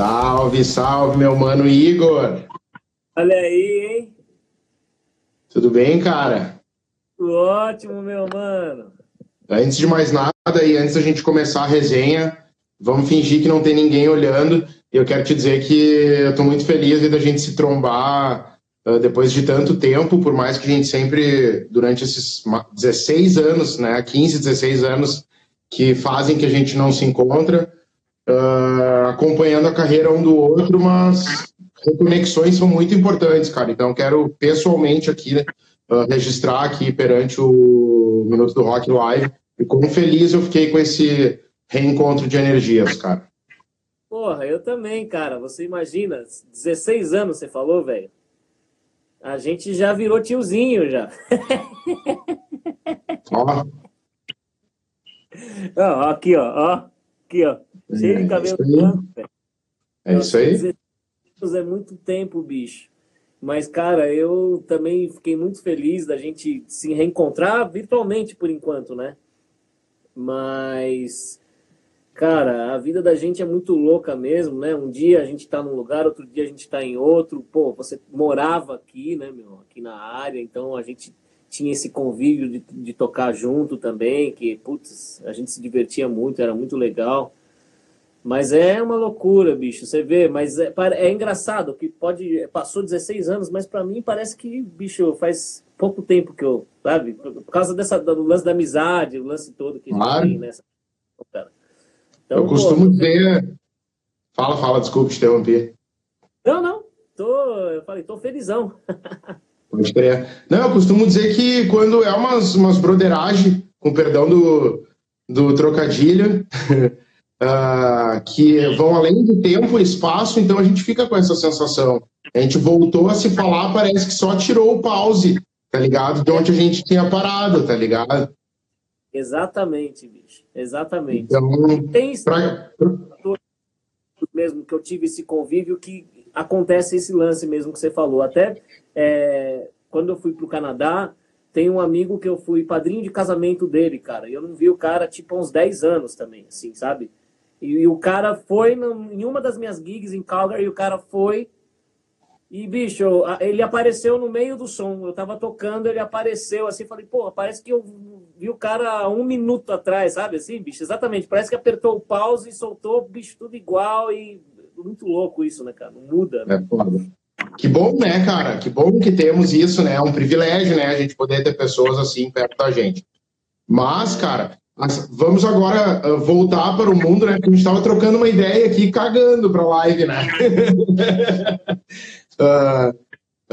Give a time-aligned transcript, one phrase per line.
[0.00, 2.38] Salve, salve, meu mano Igor.
[3.14, 4.14] Olha aí, hein?
[5.50, 6.58] Tudo bem, cara?
[7.18, 8.92] Tudo ótimo, meu mano.
[9.46, 10.32] Antes de mais nada,
[10.64, 12.34] e antes da gente começar a resenha,
[12.80, 14.66] vamos fingir que não tem ninguém olhando.
[14.90, 19.30] Eu quero te dizer que eu tô muito feliz da gente se trombar uh, depois
[19.30, 22.42] de tanto tempo, por mais que a gente sempre, durante esses
[22.72, 25.26] 16 anos, né, 15, 16 anos,
[25.68, 27.70] que fazem que a gente não se encontra,
[28.26, 31.52] uh, acompanhando a carreira um do outro, mas
[31.84, 33.70] reconexões são muito importantes, cara.
[33.70, 35.36] Então, quero pessoalmente aqui
[35.90, 40.78] uh, registrar aqui perante o Minuto do Rock Live e como feliz eu fiquei com
[40.78, 41.38] esse
[41.68, 43.28] reencontro de energias, cara.
[44.08, 45.38] Porra, eu também, cara.
[45.38, 48.10] Você imagina, 16 anos você falou, velho.
[49.22, 51.10] A gente já virou tiozinho já.
[53.32, 53.64] Ó.
[55.76, 56.88] Ó, aqui, ó, ó.
[57.26, 57.58] Aqui, ó.
[57.96, 59.30] Cheio de é cabelo branco, velho.
[60.04, 60.74] É isso aí?
[61.56, 62.90] É muito tempo, bicho.
[63.40, 69.16] Mas, cara, eu também fiquei muito feliz da gente se reencontrar virtualmente por enquanto, né?
[70.14, 71.40] Mas,
[72.12, 74.74] cara, a vida da gente é muito louca mesmo, né?
[74.74, 77.42] Um dia a gente tá num lugar, outro dia a gente tá em outro.
[77.50, 79.60] Pô, você morava aqui, né, meu?
[79.60, 81.14] Aqui na área, então a gente
[81.48, 86.42] tinha esse convívio de, de tocar junto também, que, putz, a gente se divertia muito,
[86.42, 87.34] era muito legal.
[88.22, 89.86] Mas é uma loucura, bicho.
[89.86, 92.46] Você vê, mas é, é engraçado que pode.
[92.52, 96.66] Passou 16 anos, mas para mim parece que, bicho, faz pouco tempo que eu.
[96.82, 97.14] Sabe?
[97.14, 100.62] Por causa dessa, do lance da amizade, o lance todo que gente tem nessa.
[102.26, 103.54] Então, eu costumo pô, dizer.
[104.34, 105.74] Fala, fala, desculpe te interromper.
[106.44, 106.84] Não, não.
[107.16, 108.74] Tô, eu falei, tô felizão.
[110.50, 114.84] Não, eu costumo dizer que quando é umas, umas broderagem, com perdão do,
[115.28, 116.44] do trocadilho.
[117.42, 122.02] uh, que vão além do tempo e espaço, então a gente fica com essa sensação.
[122.34, 125.40] A gente voltou a se falar, parece que só tirou o pause,
[125.70, 126.22] tá ligado?
[126.22, 128.32] De onde a gente tinha parado, tá ligado?
[129.12, 130.44] Exatamente, bicho.
[130.54, 131.24] Exatamente.
[131.24, 132.70] Então, tem pra...
[134.32, 138.22] mesmo que eu tive esse convívio que acontece esse lance mesmo que você falou.
[138.22, 138.62] Até
[138.94, 141.12] é, quando eu fui para o Canadá,
[141.52, 144.28] tem um amigo que eu fui padrinho de casamento dele, cara.
[144.28, 147.10] E eu não vi o cara tipo há uns 10 anos também, assim, sabe?
[147.60, 150.98] E, e o cara foi em uma das minhas gigs em Calgary, e o cara
[150.98, 151.48] foi.
[152.50, 153.04] E, bicho,
[153.38, 155.06] ele apareceu no meio do som.
[155.06, 156.84] Eu tava tocando, ele apareceu assim.
[156.84, 157.84] Falei, pô, parece que eu
[158.36, 160.82] vi o cara um minuto atrás, sabe assim, bicho?
[160.82, 161.28] Exatamente.
[161.28, 164.10] Parece que apertou o pause e soltou, bicho, tudo igual.
[164.10, 164.42] E
[164.76, 165.92] muito louco isso, né, cara?
[165.92, 166.44] Muda.
[166.44, 166.56] Né?
[166.56, 166.90] É foda.
[167.56, 168.58] Que bom, né, cara?
[168.58, 169.94] Que bom que temos isso, né?
[169.94, 170.86] É um privilégio, né?
[170.86, 173.06] A gente poder ter pessoas assim perto da gente.
[173.68, 177.32] Mas, cara, mas vamos agora uh, voltar para o mundo, né?
[177.32, 180.26] A gente estava trocando uma ideia aqui, cagando para a live, né?
[182.40, 182.88] uh,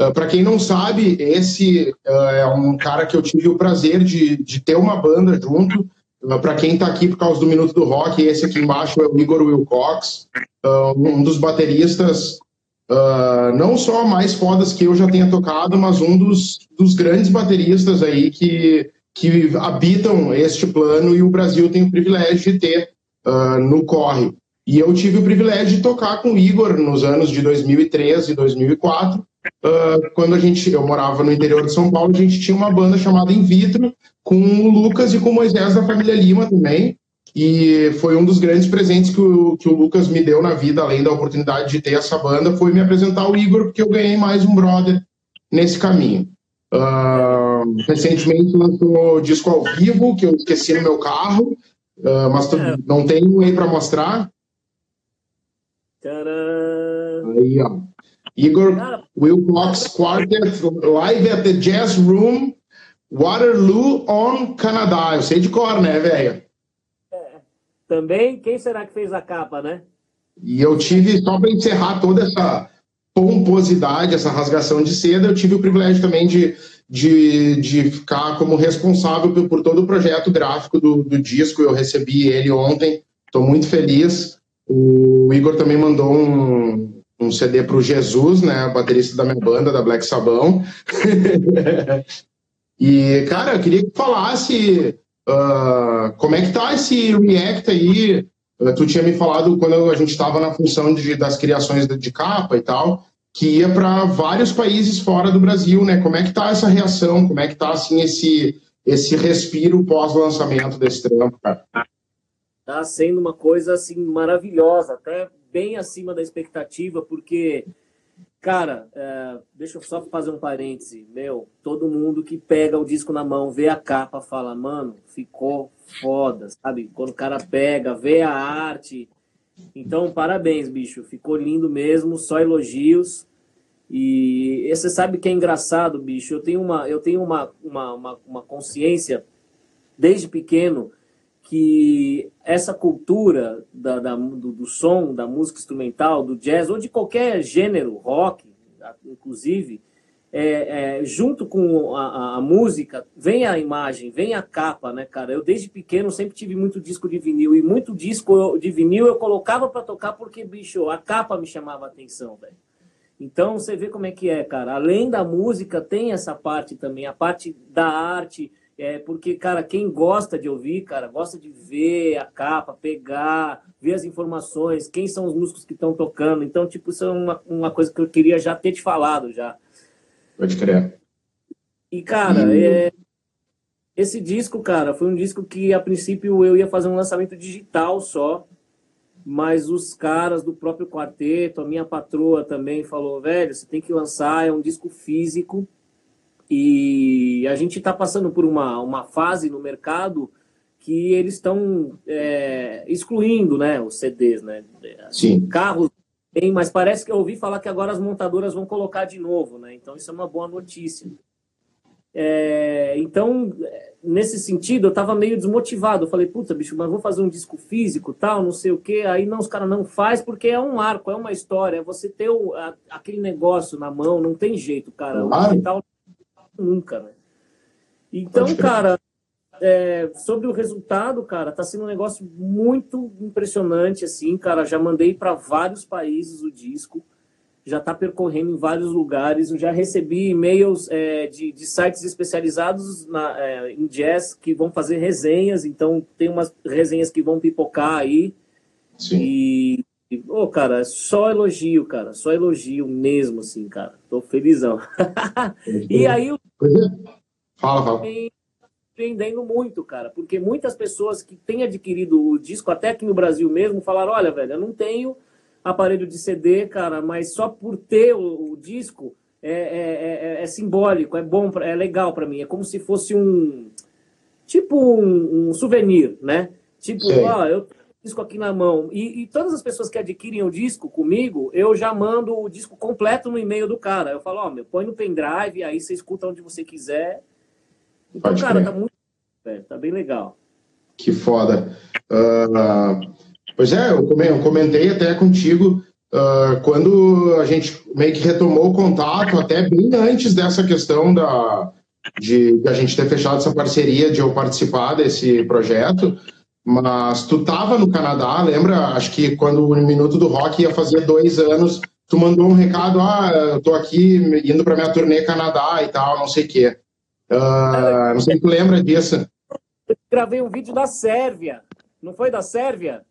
[0.06, 4.42] uh, para quem não sabe, esse é um cara que eu tive o prazer de,
[4.42, 5.86] de ter uma banda junto.
[6.40, 9.18] para quem está aqui por causa do Minuto do Rock, esse aqui embaixo é o
[9.20, 10.28] Igor Wilcox,
[10.96, 12.38] um dos bateristas
[12.90, 17.28] Uh, não só mais fodas que eu já tenha tocado, mas um dos, dos grandes
[17.28, 22.90] bateristas aí que que habitam este plano e o Brasil tem o privilégio de ter
[23.26, 24.32] uh, no corre.
[24.66, 28.34] E eu tive o privilégio de tocar com o Igor nos anos de 2013 e
[28.34, 29.24] 2004, uh,
[29.64, 32.70] ah, quando a gente, eu morava no interior de São Paulo, a gente tinha uma
[32.70, 33.92] banda chamada In Vitro,
[34.22, 36.96] com o Lucas e com o Moisés da família Lima também,
[37.34, 40.82] e foi um dos grandes presentes que o, que o Lucas me deu na vida,
[40.82, 44.16] além da oportunidade de ter essa banda, foi me apresentar o Igor, porque eu ganhei
[44.16, 45.02] mais um brother
[45.50, 46.28] nesse caminho.
[46.72, 51.56] Uh, recentemente lançou disco ao vivo, que eu esqueci no meu carro,
[51.98, 52.76] uh, mas é.
[52.86, 54.30] não tem um aí para mostrar.
[56.02, 57.32] Tcharam.
[57.38, 57.80] Aí, ó.
[58.36, 58.76] Igor
[59.16, 62.54] Wilcox Quartet, live at the Jazz Room,
[63.10, 65.16] Waterloo, on Canadá.
[65.16, 66.42] Eu sei de cor, né, velho?
[67.10, 67.40] É.
[67.88, 69.82] Também, quem será que fez a capa, né?
[70.40, 72.70] E eu tive, só para encerrar toda essa
[73.18, 76.54] pomposidade, essa rasgação de seda, eu tive o privilégio também de,
[76.88, 81.62] de, de ficar como responsável por, por todo o projeto gráfico do, do disco.
[81.62, 84.38] Eu recebi ele ontem, estou muito feliz.
[84.68, 89.72] O Igor também mandou um, um CD para o Jesus, né, baterista da minha banda,
[89.72, 90.62] da Black Sabão.
[92.78, 94.94] e, cara, eu queria que falasse
[95.28, 98.26] uh, como é que tá esse React aí.
[98.60, 101.96] Uh, tu tinha me falado quando a gente estava na função de, das criações de,
[101.96, 103.07] de capa e tal,
[103.38, 106.02] que ia para vários países fora do Brasil, né?
[106.02, 107.28] Como é que tá essa reação?
[107.28, 111.64] Como é que tá assim esse esse respiro pós-lançamento desse trampo, cara?
[112.64, 114.94] Tá sendo uma coisa assim maravilhosa.
[114.94, 117.64] Até bem acima da expectativa, porque,
[118.40, 121.06] cara, é, deixa eu só fazer um parêntese.
[121.14, 125.70] Meu, todo mundo que pega o disco na mão, vê a capa, fala, mano, ficou
[126.00, 126.90] foda, sabe?
[126.92, 129.08] Quando o cara pega, vê a arte.
[129.74, 131.02] Então, parabéns, bicho.
[131.04, 133.26] Ficou lindo mesmo, só elogios.
[133.90, 136.34] E você sabe que é engraçado, bicho.
[136.34, 139.24] Eu tenho uma, eu tenho uma, uma, uma, uma consciência
[139.96, 140.92] desde pequeno
[141.42, 146.90] que essa cultura da, da do, do, som, da música instrumental, do jazz, ou de
[146.90, 148.44] qualquer gênero, rock,
[149.06, 149.80] inclusive,
[150.32, 155.32] é, é, junto com a, a, música, vem a imagem, vem a capa, né, cara?
[155.32, 159.16] Eu desde pequeno sempre tive muito disco de vinil, e muito disco de vinil eu
[159.16, 162.56] colocava para tocar porque, bicho, a capa me chamava a atenção, velho.
[163.18, 164.74] Então você vê como é que é, cara.
[164.74, 169.90] Além da música, tem essa parte também, a parte da arte, é, porque, cara, quem
[169.90, 175.24] gosta de ouvir, cara, gosta de ver a capa, pegar, ver as informações, quem são
[175.24, 176.44] os músicos que estão tocando.
[176.44, 179.56] Então, tipo, isso é uma, uma coisa que eu queria já ter te falado já.
[180.38, 180.98] Pode crer.
[181.90, 182.64] E, cara, e...
[182.64, 182.92] É,
[183.96, 188.00] esse disco, cara, foi um disco que, a princípio, eu ia fazer um lançamento digital
[188.00, 188.46] só,
[189.26, 193.92] mas os caras do próprio quarteto, a minha patroa também falou, velho, você tem que
[193.92, 195.66] lançar, é um disco físico,
[196.48, 200.30] e a gente está passando por uma, uma fase no mercado
[200.78, 204.64] que eles estão é, excluindo né, os CDs, né?
[205.10, 205.46] Sim.
[205.48, 205.90] Carros
[206.32, 209.58] tem, mas parece que eu ouvi falar que agora as montadoras vão colocar de novo,
[209.58, 209.74] né?
[209.74, 211.10] Então isso é uma boa notícia.
[212.14, 213.52] É, então,
[214.02, 216.04] nesse sentido, eu estava meio desmotivado.
[216.04, 219.04] Eu falei, puta, bicho, mas vou fazer um disco físico, tal, não sei o quê.
[219.06, 221.78] Aí não, os caras não faz porque é um arco, é uma história.
[221.78, 225.24] É você ter o, a, aquele negócio na mão, não tem jeito, cara.
[225.24, 225.84] O digital
[226.58, 227.10] nunca, né?
[228.12, 228.98] Então, cara,
[229.60, 234.64] é, sobre o resultado, cara, tá sendo um negócio muito impressionante, assim, cara.
[234.64, 237.04] Já mandei para vários países o disco,
[237.64, 239.50] já tá percorrendo em vários lugares.
[239.50, 244.70] Eu já recebi e-mails é, de, de, sites especializados na, é, em jazz que vão
[244.70, 248.34] fazer resenhas, então tem umas resenhas que vão pipocar aí.
[248.96, 249.18] Sim.
[249.20, 249.84] E,
[250.26, 252.14] oh, cara, só elogio, cara.
[252.14, 253.94] Só elogio mesmo, assim, cara.
[254.08, 254.78] Tô felizão.
[255.90, 256.34] e aí...
[257.56, 258.02] Fala, fala.
[258.98, 260.10] Surpreendendo muito, cara.
[260.10, 264.32] Porque muitas pessoas que têm adquirido o disco, até aqui no Brasil mesmo, falaram, olha,
[264.32, 265.16] velho, eu não tenho
[265.62, 270.46] aparelho de CD, cara, mas só por ter o, o disco é, é, é, é,
[270.46, 272.40] simbólico, é bom, é legal para mim.
[272.40, 273.70] É como se fosse um...
[274.46, 276.50] Tipo um, um souvenir, né?
[276.80, 277.68] Tipo, ó, eu
[278.02, 278.88] disco aqui na mão.
[278.90, 282.76] E, e, todas as pessoas que adquirem o disco comigo, eu já mando o disco
[282.76, 284.10] completo no e-mail do cara.
[284.10, 287.22] Eu falo, ó, meu, põe no pendrive, aí você escuta onde você quiser.
[288.14, 288.87] Então, Pode cara, tá muito.
[289.68, 290.36] Tá bem legal.
[290.96, 291.76] Que foda.
[292.10, 293.12] Uh,
[293.56, 294.06] pois é, eu
[294.42, 295.82] comentei até contigo.
[296.12, 301.70] Uh, quando a gente meio que retomou o contato, até bem antes dessa questão da,
[302.18, 306.18] de, de a gente ter fechado essa parceria, de eu participar desse projeto,
[306.64, 308.88] mas tu tava no Canadá, lembra?
[308.88, 313.00] Acho que quando o Minuto do Rock ia fazer dois anos, tu mandou um recado,
[313.00, 316.76] ah, eu tô aqui indo para minha turnê Canadá e tal, não sei o quê.
[317.30, 319.26] Uh, não sei se tu lembra disso.
[319.88, 321.62] Eu gravei um vídeo da Sérvia.
[322.02, 323.02] Não foi da Sérvia?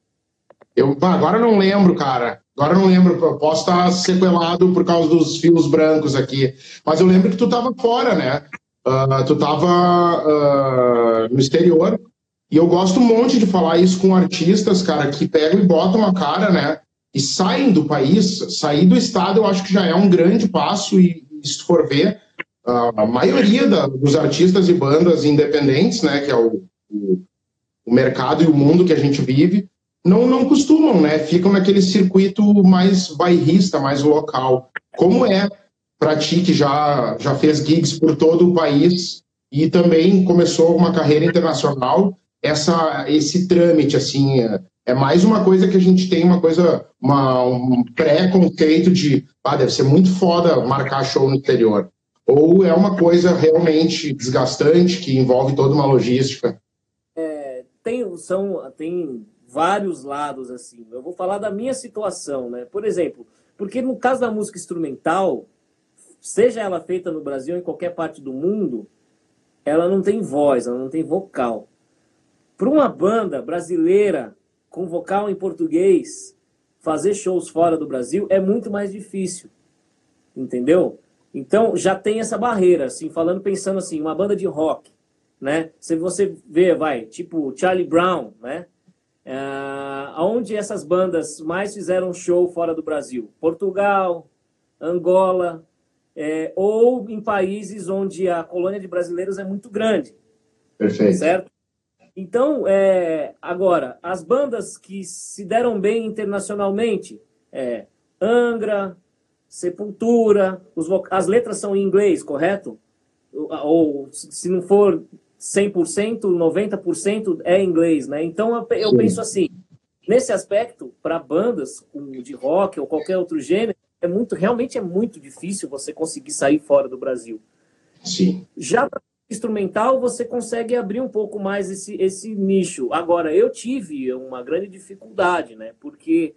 [0.76, 2.42] Eu, agora não lembro, cara.
[2.58, 3.14] Agora não lembro.
[3.24, 6.54] Eu posso estar sequelado por causa dos fios brancos aqui.
[6.86, 8.44] Mas eu lembro que tu tava fora, né?
[8.88, 12.00] Uh, tu tava uh, no exterior
[12.50, 16.06] e eu gosto um monte de falar isso com artistas, cara, que pegam e botam
[16.06, 16.80] a cara, né?
[17.14, 21.00] E saem do país, sair do estado, eu acho que já é um grande passo.
[21.00, 22.22] E se for ver,
[22.68, 27.22] a maioria da, dos artistas e bandas independentes, né, que é o, o,
[27.86, 29.70] o, mercado e o mundo que a gente vive,
[30.06, 31.20] não, não costumam, né?
[31.20, 34.70] Ficam naquele circuito mais bairrista, mais local.
[34.96, 35.50] Como é
[36.00, 40.94] para ti que já, já fez gigs por todo o país e também começou uma
[40.94, 42.18] carreira internacional?
[42.42, 46.86] essa, esse trâmite, assim, é, é, mais uma coisa que a gente tem, uma coisa,
[47.02, 51.90] uma, um pré-conceito de, ah, deve ser muito foda marcar show no exterior.
[52.28, 56.62] Ou é uma coisa realmente desgastante, que envolve toda uma logística?
[57.16, 60.86] É, tem, são, tem vários lados, assim.
[60.92, 62.66] Eu vou falar da minha situação, né?
[62.66, 65.46] Por exemplo, porque no caso da música instrumental,
[66.20, 68.86] seja ela feita no Brasil ou em qualquer parte do mundo,
[69.64, 71.68] ela não tem voz, ela não tem vocal.
[72.58, 74.36] Para uma banda brasileira
[74.70, 76.36] com vocal em português
[76.80, 79.50] fazer shows fora do Brasil é muito mais difícil,
[80.36, 81.00] entendeu?
[81.38, 84.92] Então já tem essa barreira, assim, falando, pensando assim, uma banda de rock,
[85.40, 85.72] né?
[85.80, 88.66] Se você vê, vai, tipo Charlie Brown, né?
[89.24, 93.32] Uh, onde essas bandas mais fizeram show fora do Brasil?
[93.40, 94.28] Portugal,
[94.82, 95.64] Angola,
[96.16, 100.16] é, ou em países onde a colônia de brasileiros é muito grande.
[100.78, 101.18] Perfeito.
[101.18, 101.52] Certo?
[102.16, 107.86] Então, é, agora, as bandas que se deram bem internacionalmente, é,
[108.20, 108.98] Angra,
[109.58, 110.62] Sepultura,
[111.10, 112.78] as letras são em inglês, correto?
[113.34, 115.04] Ou, se não for
[115.40, 118.24] 100%, 90% é inglês, né?
[118.24, 119.50] Então, eu, eu penso assim,
[120.08, 121.84] nesse aspecto, para bandas
[122.22, 126.60] de rock ou qualquer outro gênero, é muito, realmente é muito difícil você conseguir sair
[126.60, 127.42] fora do Brasil.
[128.04, 128.46] Sim.
[128.56, 132.94] Já para instrumental, você consegue abrir um pouco mais esse, esse nicho.
[132.94, 135.74] Agora, eu tive uma grande dificuldade, né?
[135.80, 136.36] Porque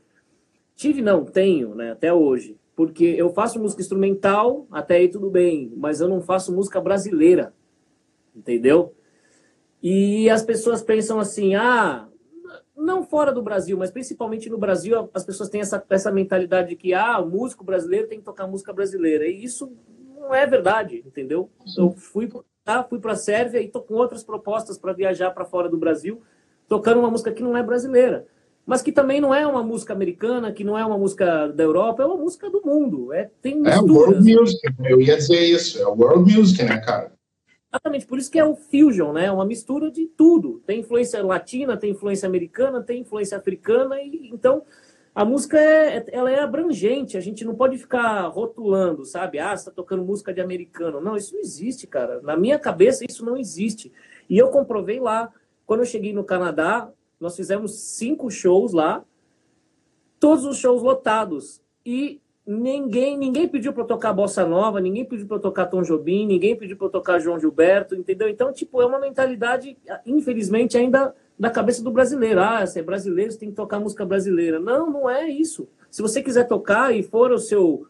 [0.75, 1.93] tive, não, tenho, né?
[1.93, 2.57] Até hoje.
[2.81, 7.53] Porque eu faço música instrumental, até aí tudo bem, mas eu não faço música brasileira.
[8.35, 8.95] Entendeu?
[9.83, 12.09] E as pessoas pensam assim, ah,
[12.75, 16.77] não fora do Brasil, mas principalmente no Brasil, as pessoas têm essa, essa mentalidade de
[16.77, 19.27] que ah, músico brasileiro tem que tocar música brasileira.
[19.27, 19.71] E isso
[20.19, 21.51] não é verdade, entendeu?
[21.77, 22.31] Eu fui
[22.65, 25.77] tá, fui para a Sérvia e tô com outras propostas para viajar para fora do
[25.77, 26.23] Brasil,
[26.67, 28.27] tocando uma música que não é brasileira,
[28.67, 32.03] mas que também não é uma música americana, que não é uma música da Europa,
[32.03, 33.13] é uma música do mundo.
[33.13, 33.79] É, tem misturas.
[33.79, 37.13] É world music, eu ia dizer isso, é world music, né, cara?
[37.73, 39.27] Exatamente, por isso que é o fusion, né?
[39.27, 40.61] É uma mistura de tudo.
[40.67, 44.63] Tem influência latina, tem influência americana, tem influência africana, e então
[45.15, 49.39] a música é, ela é abrangente, a gente não pode ficar rotulando, sabe?
[49.39, 51.01] Ah, você tá tocando música de americano.
[51.01, 52.21] Não, isso não existe, cara.
[52.23, 53.93] Na minha cabeça, isso não existe.
[54.29, 55.33] E eu comprovei lá,
[55.67, 56.89] quando eu cheguei no Canadá,
[57.21, 59.05] nós fizemos cinco shows lá,
[60.19, 61.61] todos os shows lotados.
[61.85, 66.57] E ninguém ninguém pediu para tocar bossa nova, ninguém pediu para tocar Tom Jobim, ninguém
[66.57, 68.29] pediu para tocar João Gilberto, entendeu?
[68.29, 72.41] Então, tipo, é uma mentalidade, infelizmente, ainda da cabeça do brasileiro.
[72.41, 74.59] Ah, se é brasileiro, você tem que tocar música brasileira.
[74.59, 75.69] Não, não é isso.
[75.91, 77.87] Se você quiser tocar e for o seu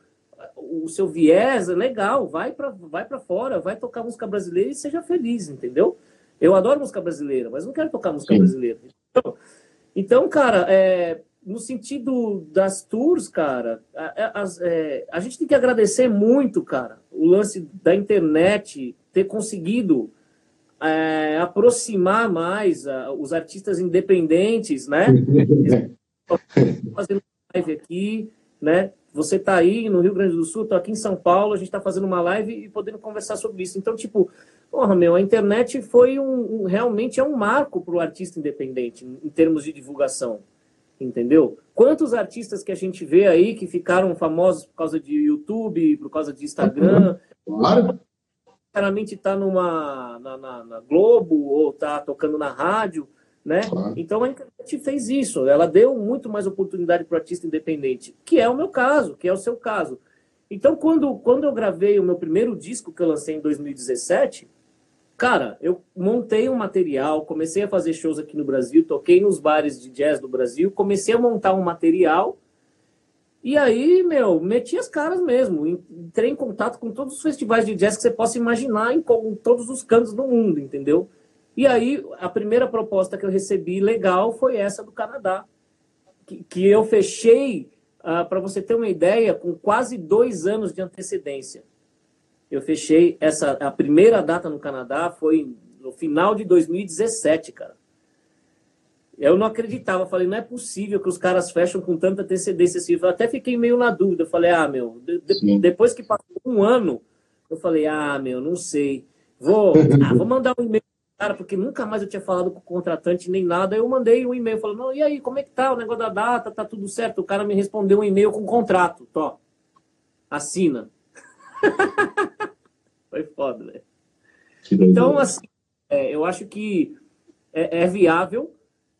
[0.56, 4.74] o seu viés, é legal, vai para vai para fora, vai tocar música brasileira e
[4.74, 5.98] seja feliz, entendeu?
[6.40, 8.38] Eu adoro música brasileira, mas não quero tocar música Sim.
[8.38, 8.78] brasileira.
[9.94, 15.54] Então, cara, é, no sentido das tours, cara, a, a, é, a, gente tem que
[15.54, 20.12] agradecer muito, cara, o lance da internet ter conseguido
[20.80, 25.06] é, aproximar mais a, os artistas independentes, né?
[26.94, 27.22] fazendo
[27.54, 28.92] live aqui, né?
[29.12, 31.66] Você está aí no Rio Grande do Sul, estou aqui em São Paulo, a gente
[31.66, 33.76] está fazendo uma live e podendo conversar sobre isso.
[33.76, 34.30] Então, tipo,
[34.70, 39.04] porra, meu, a internet foi um, um realmente é um marco para o artista independente
[39.04, 40.40] em, termos de divulgação
[41.04, 41.58] entendeu?
[41.74, 46.10] Quantos artistas que a gente vê aí que ficaram famosos por causa de YouTube, por
[46.10, 47.18] causa de Instagram?
[47.46, 47.98] Claro.
[48.72, 53.08] Claramente está numa na, na, na, Globo ou está tocando na rádio,
[53.44, 53.62] né?
[53.68, 53.94] Claro.
[53.96, 55.48] Então a internet fez isso.
[55.48, 59.26] Ela deu muito mais oportunidade para o artista independente, que é o meu caso, que
[59.26, 59.98] é o seu caso.
[60.50, 64.48] Então quando quando eu gravei o meu primeiro disco que eu lancei em 2017
[65.20, 69.78] Cara, eu montei um material, comecei a fazer shows aqui no Brasil, toquei nos bares
[69.78, 72.38] de jazz do Brasil, comecei a montar um material
[73.44, 75.66] e aí, meu, meti as caras mesmo.
[75.66, 79.68] Entrei em contato com todos os festivais de jazz que você possa imaginar em, todos
[79.68, 81.06] os cantos do mundo, entendeu?
[81.54, 85.44] E aí, a primeira proposta que eu recebi legal foi essa do Canadá,
[86.24, 90.80] que, que eu fechei, uh, para você ter uma ideia, com quase dois anos de
[90.80, 91.62] antecedência
[92.50, 97.76] eu fechei essa a primeira data no Canadá foi no final de 2017, cara.
[99.18, 102.94] Eu não acreditava, falei, não é possível que os caras fecham com tanta antecedência assim.
[102.94, 107.02] Eu até fiquei meio na dúvida, falei, ah, meu, de, depois que passou um ano,
[107.50, 109.06] eu falei, ah, meu, não sei.
[109.38, 110.82] Vou, ah, vou mandar um e-mail
[111.20, 113.76] cara, porque nunca mais eu tinha falado com o contratante nem nada.
[113.76, 116.08] Eu mandei um e-mail falando, não, e aí, como é que tá o negócio da
[116.08, 116.50] data?
[116.50, 117.18] Tá tudo certo?
[117.18, 119.38] O cara me respondeu um e-mail com contrato, tó.
[120.30, 120.88] Assina.
[123.10, 123.80] Foi foda, né?
[124.70, 125.46] Então, assim,
[125.88, 126.96] é, eu acho que
[127.52, 128.54] é, é viável,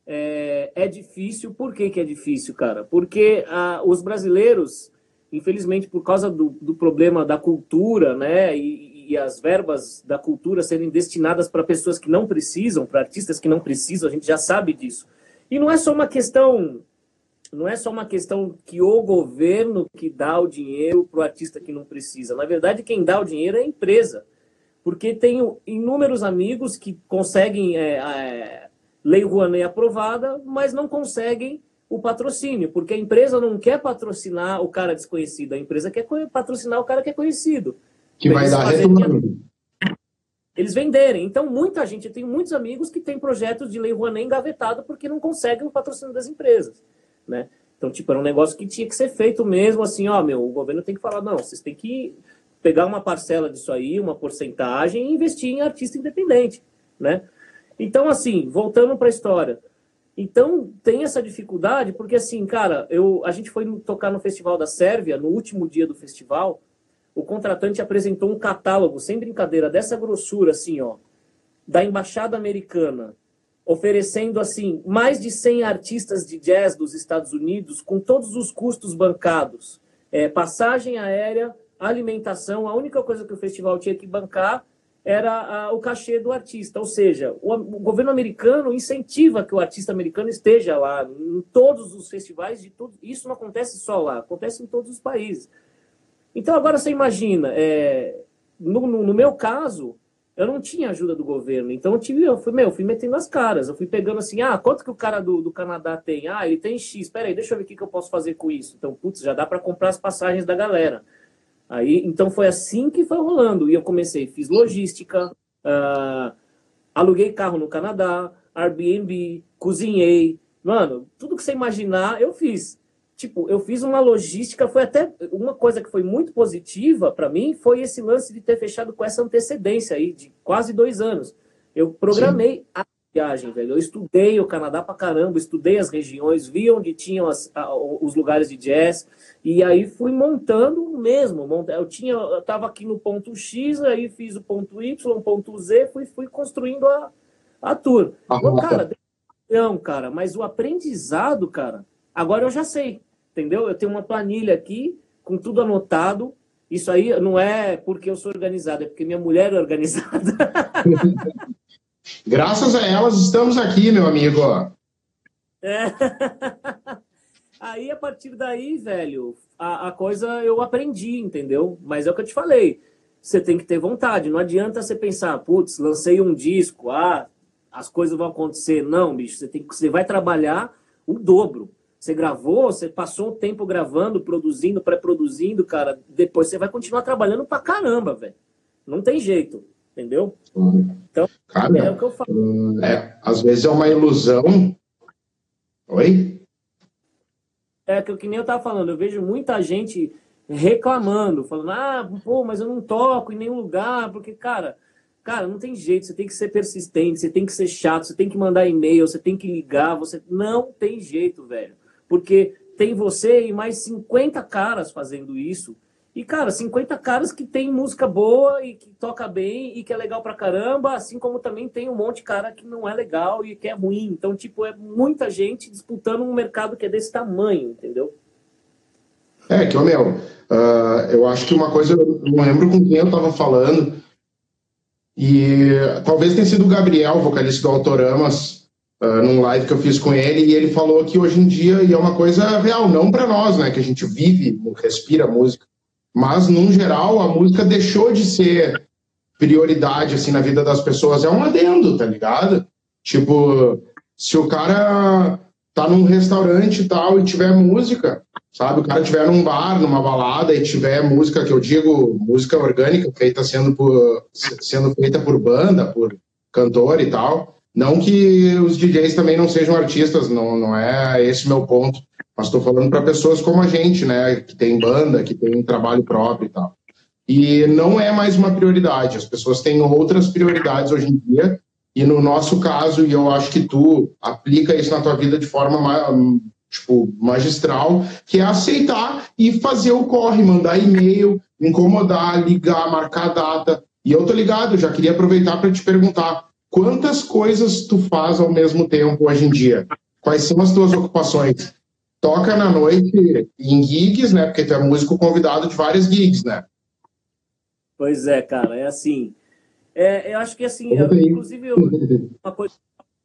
[0.07, 1.55] é, é, difícil.
[1.55, 2.83] Por que, que é difícil, cara?
[2.83, 4.91] Porque ah, os brasileiros,
[5.33, 10.63] infelizmente, por causa do, do problema da cultura, né, e, e, as verbas da cultura
[10.63, 14.37] serem destinadas para pessoas que não precisam, para artistas que não precisam, a gente já
[14.37, 15.07] sabe disso.
[15.51, 16.81] E não é só uma questão
[17.53, 21.61] não é só uma questão que o governo que dá o dinheiro para o artista
[21.61, 22.35] que não precisa.
[22.37, 24.25] Na verdade, quem dá o dinheiro é a empresa.
[24.85, 28.69] Porque tenho inúmeros amigos que conseguem é, é,
[29.05, 34.69] Lei Rouanet aprovada, mas não conseguem o patrocínio, porque a empresa não quer patrocinar o
[34.69, 37.77] cara desconhecido, a empresa quer patrocinar o cara que é conhecido.
[38.17, 39.21] Que vai dar retorno.
[40.57, 41.25] eles venderem.
[41.25, 45.09] Então, muita gente, eu tenho muitos amigos que têm projetos de Lei Rouanet engavetado porque
[45.09, 46.81] não conseguem o patrocínio das empresas,
[47.27, 47.49] né?
[47.77, 50.53] Então, tipo, era um negócio que tinha que ser feito mesmo, assim, ó, meu, o
[50.53, 52.15] governo tem que falar, não, vocês têm que
[52.63, 56.63] pegar uma parcela disso aí, uma porcentagem e investir em artista independente,
[56.99, 57.27] né?
[57.79, 59.59] Então, assim, voltando para a história.
[60.15, 64.67] Então, tem essa dificuldade, porque assim, cara, eu, a gente foi tocar no Festival da
[64.67, 66.61] Sérvia, no último dia do festival,
[67.15, 70.97] o contratante apresentou um catálogo, sem brincadeira, dessa grossura, assim, ó,
[71.67, 73.15] da Embaixada Americana,
[73.65, 78.95] oferecendo, assim, mais de 100 artistas de jazz dos Estados Unidos, com todos os custos
[78.95, 79.81] bancados.
[80.11, 84.65] É, passagem aérea, alimentação, a única coisa que o festival tinha que bancar
[85.05, 86.79] era a, o cachê do artista.
[86.79, 91.95] Ou seja, o, o, governo americano incentiva que o artista americano esteja lá em todos
[91.95, 92.99] os festivais de tudo.
[93.03, 95.49] Isso não acontece só lá, acontece em todos os países.
[96.35, 98.17] Então, agora você imagina, é,
[98.59, 99.97] no, no, no, meu caso,
[100.41, 101.71] eu não tinha ajuda do governo.
[101.71, 103.69] Então, eu, tive, eu fui, meu, fui metendo as caras.
[103.69, 106.29] Eu fui pegando assim, ah, quanto que o cara do, do Canadá tem?
[106.29, 107.03] Ah, ele tem X.
[107.03, 108.75] Espera aí, deixa eu ver o que, que eu posso fazer com isso.
[108.79, 111.05] Então, putz, já dá para comprar as passagens da galera.
[111.69, 113.69] Aí, então, foi assim que foi rolando.
[113.69, 116.35] E eu comecei, fiz logística, uh,
[116.95, 120.41] aluguei carro no Canadá, Airbnb, cozinhei.
[120.63, 122.81] Mano, tudo que você imaginar, eu fiz
[123.21, 127.53] tipo, eu fiz uma logística, foi até uma coisa que foi muito positiva para mim,
[127.53, 131.35] foi esse lance de ter fechado com essa antecedência aí, de quase dois anos.
[131.77, 132.65] Eu programei Sim.
[132.75, 133.73] a viagem, velho.
[133.75, 138.15] Eu estudei o Canadá pra caramba, estudei as regiões, vi onde tinham as, a, os
[138.15, 139.07] lugares de jazz,
[139.45, 141.47] e aí fui montando mesmo.
[141.69, 145.89] Eu tinha, eu tava aqui no ponto X, aí fiz o ponto Y, ponto Z,
[145.89, 147.13] fui, fui construindo a,
[147.61, 148.15] a tour.
[148.27, 148.91] Ah, então, cara,
[149.51, 151.85] não, cara, mas o aprendizado, cara,
[152.15, 153.03] agora eu já sei
[153.41, 153.69] entendeu?
[153.69, 156.35] Eu tenho uma planilha aqui com tudo anotado.
[156.71, 160.37] Isso aí não é porque eu sou organizado, é porque minha mulher é organizada.
[162.27, 164.41] Graças a elas estamos aqui, meu amigo.
[165.63, 165.87] É.
[167.61, 171.79] Aí, a partir daí, velho, a, a coisa eu aprendi, entendeu?
[171.83, 172.81] Mas é o que eu te falei.
[173.21, 174.31] Você tem que ter vontade.
[174.31, 177.29] Não adianta você pensar, putz, lancei um disco, ah,
[177.71, 178.83] as coisas vão acontecer.
[178.83, 180.75] Não, bicho, você, tem, você vai trabalhar
[181.07, 181.71] o dobro.
[182.01, 186.01] Você gravou, você passou um tempo gravando, produzindo, pré-produzindo, cara.
[186.09, 188.35] Depois você vai continuar trabalhando pra caramba, velho.
[188.87, 190.35] Não tem jeito, entendeu?
[190.57, 192.83] Então, cara, é o que eu falo.
[192.83, 194.75] É, às vezes é uma ilusão.
[195.89, 196.43] Oi?
[197.87, 200.11] É que, que nem eu tava falando, eu vejo muita gente
[200.49, 204.77] reclamando, falando, ah, pô, mas eu não toco em nenhum lugar, porque, cara,
[205.23, 208.17] Cara, não tem jeito, você tem que ser persistente, você tem que ser chato, você
[208.17, 211.77] tem que mandar e-mail, você tem que ligar, você não tem jeito, velho
[212.11, 215.77] porque tem você e mais 50 caras fazendo isso.
[216.13, 219.97] E, cara, 50 caras que tem música boa e que toca bem e que é
[219.97, 223.45] legal pra caramba, assim como também tem um monte de cara que não é legal
[223.45, 224.07] e que é ruim.
[224.07, 228.13] Então, tipo, é muita gente disputando um mercado que é desse tamanho, entendeu?
[229.49, 232.97] É, que, ô meu, uh, eu acho que uma coisa, eu não lembro com quem
[232.97, 234.03] eu tava falando,
[235.17, 235.71] e
[236.05, 238.60] talvez tenha sido o Gabriel, vocalista do Autoramas,
[239.03, 241.83] uh, num live que eu fiz com ele, e ele falou que hoje em dia,
[241.83, 245.67] e é uma coisa real, não para nós, né, que a gente vive, respira música,
[246.15, 248.89] mas, num geral, a música deixou de ser
[249.39, 251.25] prioridade, assim, na vida das pessoas.
[251.25, 252.67] É um adendo, tá ligado?
[253.03, 253.83] Tipo,
[254.17, 255.39] se o cara
[255.73, 258.81] tá num restaurante e tal e tiver música, sabe?
[258.81, 263.11] O cara tiver num bar, numa balada e tiver música, que eu digo, música orgânica,
[263.17, 266.15] feita sendo, por, sendo feita por banda, por
[266.53, 271.49] cantor e tal, não que os DJs também não sejam artistas, não, não é esse
[271.49, 271.99] meu ponto.
[272.37, 274.37] Mas estou falando para pessoas como a gente, né?
[274.37, 276.77] Que tem banda, que tem trabalho próprio e tal.
[277.27, 279.17] E não é mais uma prioridade.
[279.17, 281.59] As pessoas têm outras prioridades hoje em dia.
[281.97, 285.47] E no nosso caso, e eu acho que tu aplica isso na tua vida de
[285.47, 285.79] forma
[286.71, 293.83] tipo, magistral, que é aceitar e fazer o corre, mandar e-mail, incomodar, ligar, marcar data.
[294.05, 298.53] E eu tô ligado, já queria aproveitar para te perguntar Quantas coisas tu faz ao
[298.53, 299.89] mesmo tempo hoje em dia?
[300.21, 301.75] Quais são as tuas ocupações?
[302.21, 304.47] Toca na noite em gigs, né?
[304.47, 306.65] Porque tu é músico convidado de várias gigs, né?
[307.99, 309.35] Pois é, cara, é assim.
[309.95, 311.77] É, eu acho que assim, eu, inclusive, eu,
[312.43, 312.77] uma coisa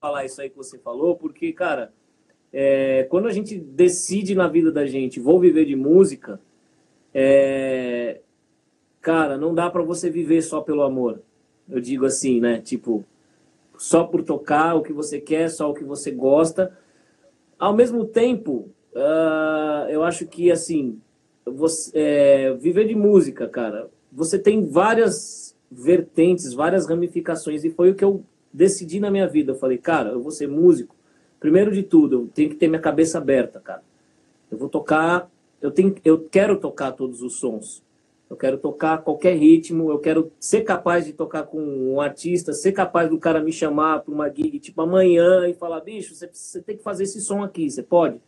[0.01, 1.93] falar isso aí que você falou, porque, cara,
[2.51, 6.39] é, quando a gente decide na vida da gente, vou viver de música,
[7.13, 8.21] é,
[9.01, 11.21] cara, não dá para você viver só pelo amor.
[11.69, 12.60] Eu digo assim, né?
[12.60, 13.05] Tipo,
[13.77, 16.77] só por tocar o que você quer, só o que você gosta.
[17.57, 20.99] Ao mesmo tempo, uh, eu acho que, assim,
[21.45, 27.95] você, é, viver de música, cara, você tem várias, vertentes, várias ramificações, e foi o
[27.95, 29.51] que eu decidi na minha vida.
[29.51, 30.95] Eu falei, cara, eu vou ser músico.
[31.39, 33.83] Primeiro de tudo, eu tenho que ter minha cabeça aberta, cara.
[34.49, 35.29] Eu vou tocar,
[35.61, 37.83] eu tenho, eu quero tocar todos os sons.
[38.29, 42.71] Eu quero tocar qualquer ritmo, eu quero ser capaz de tocar com um artista, ser
[42.71, 46.61] capaz do cara me chamar para uma gig tipo amanhã e falar, bicho, você, você
[46.61, 48.19] tem que fazer esse som aqui, você pode?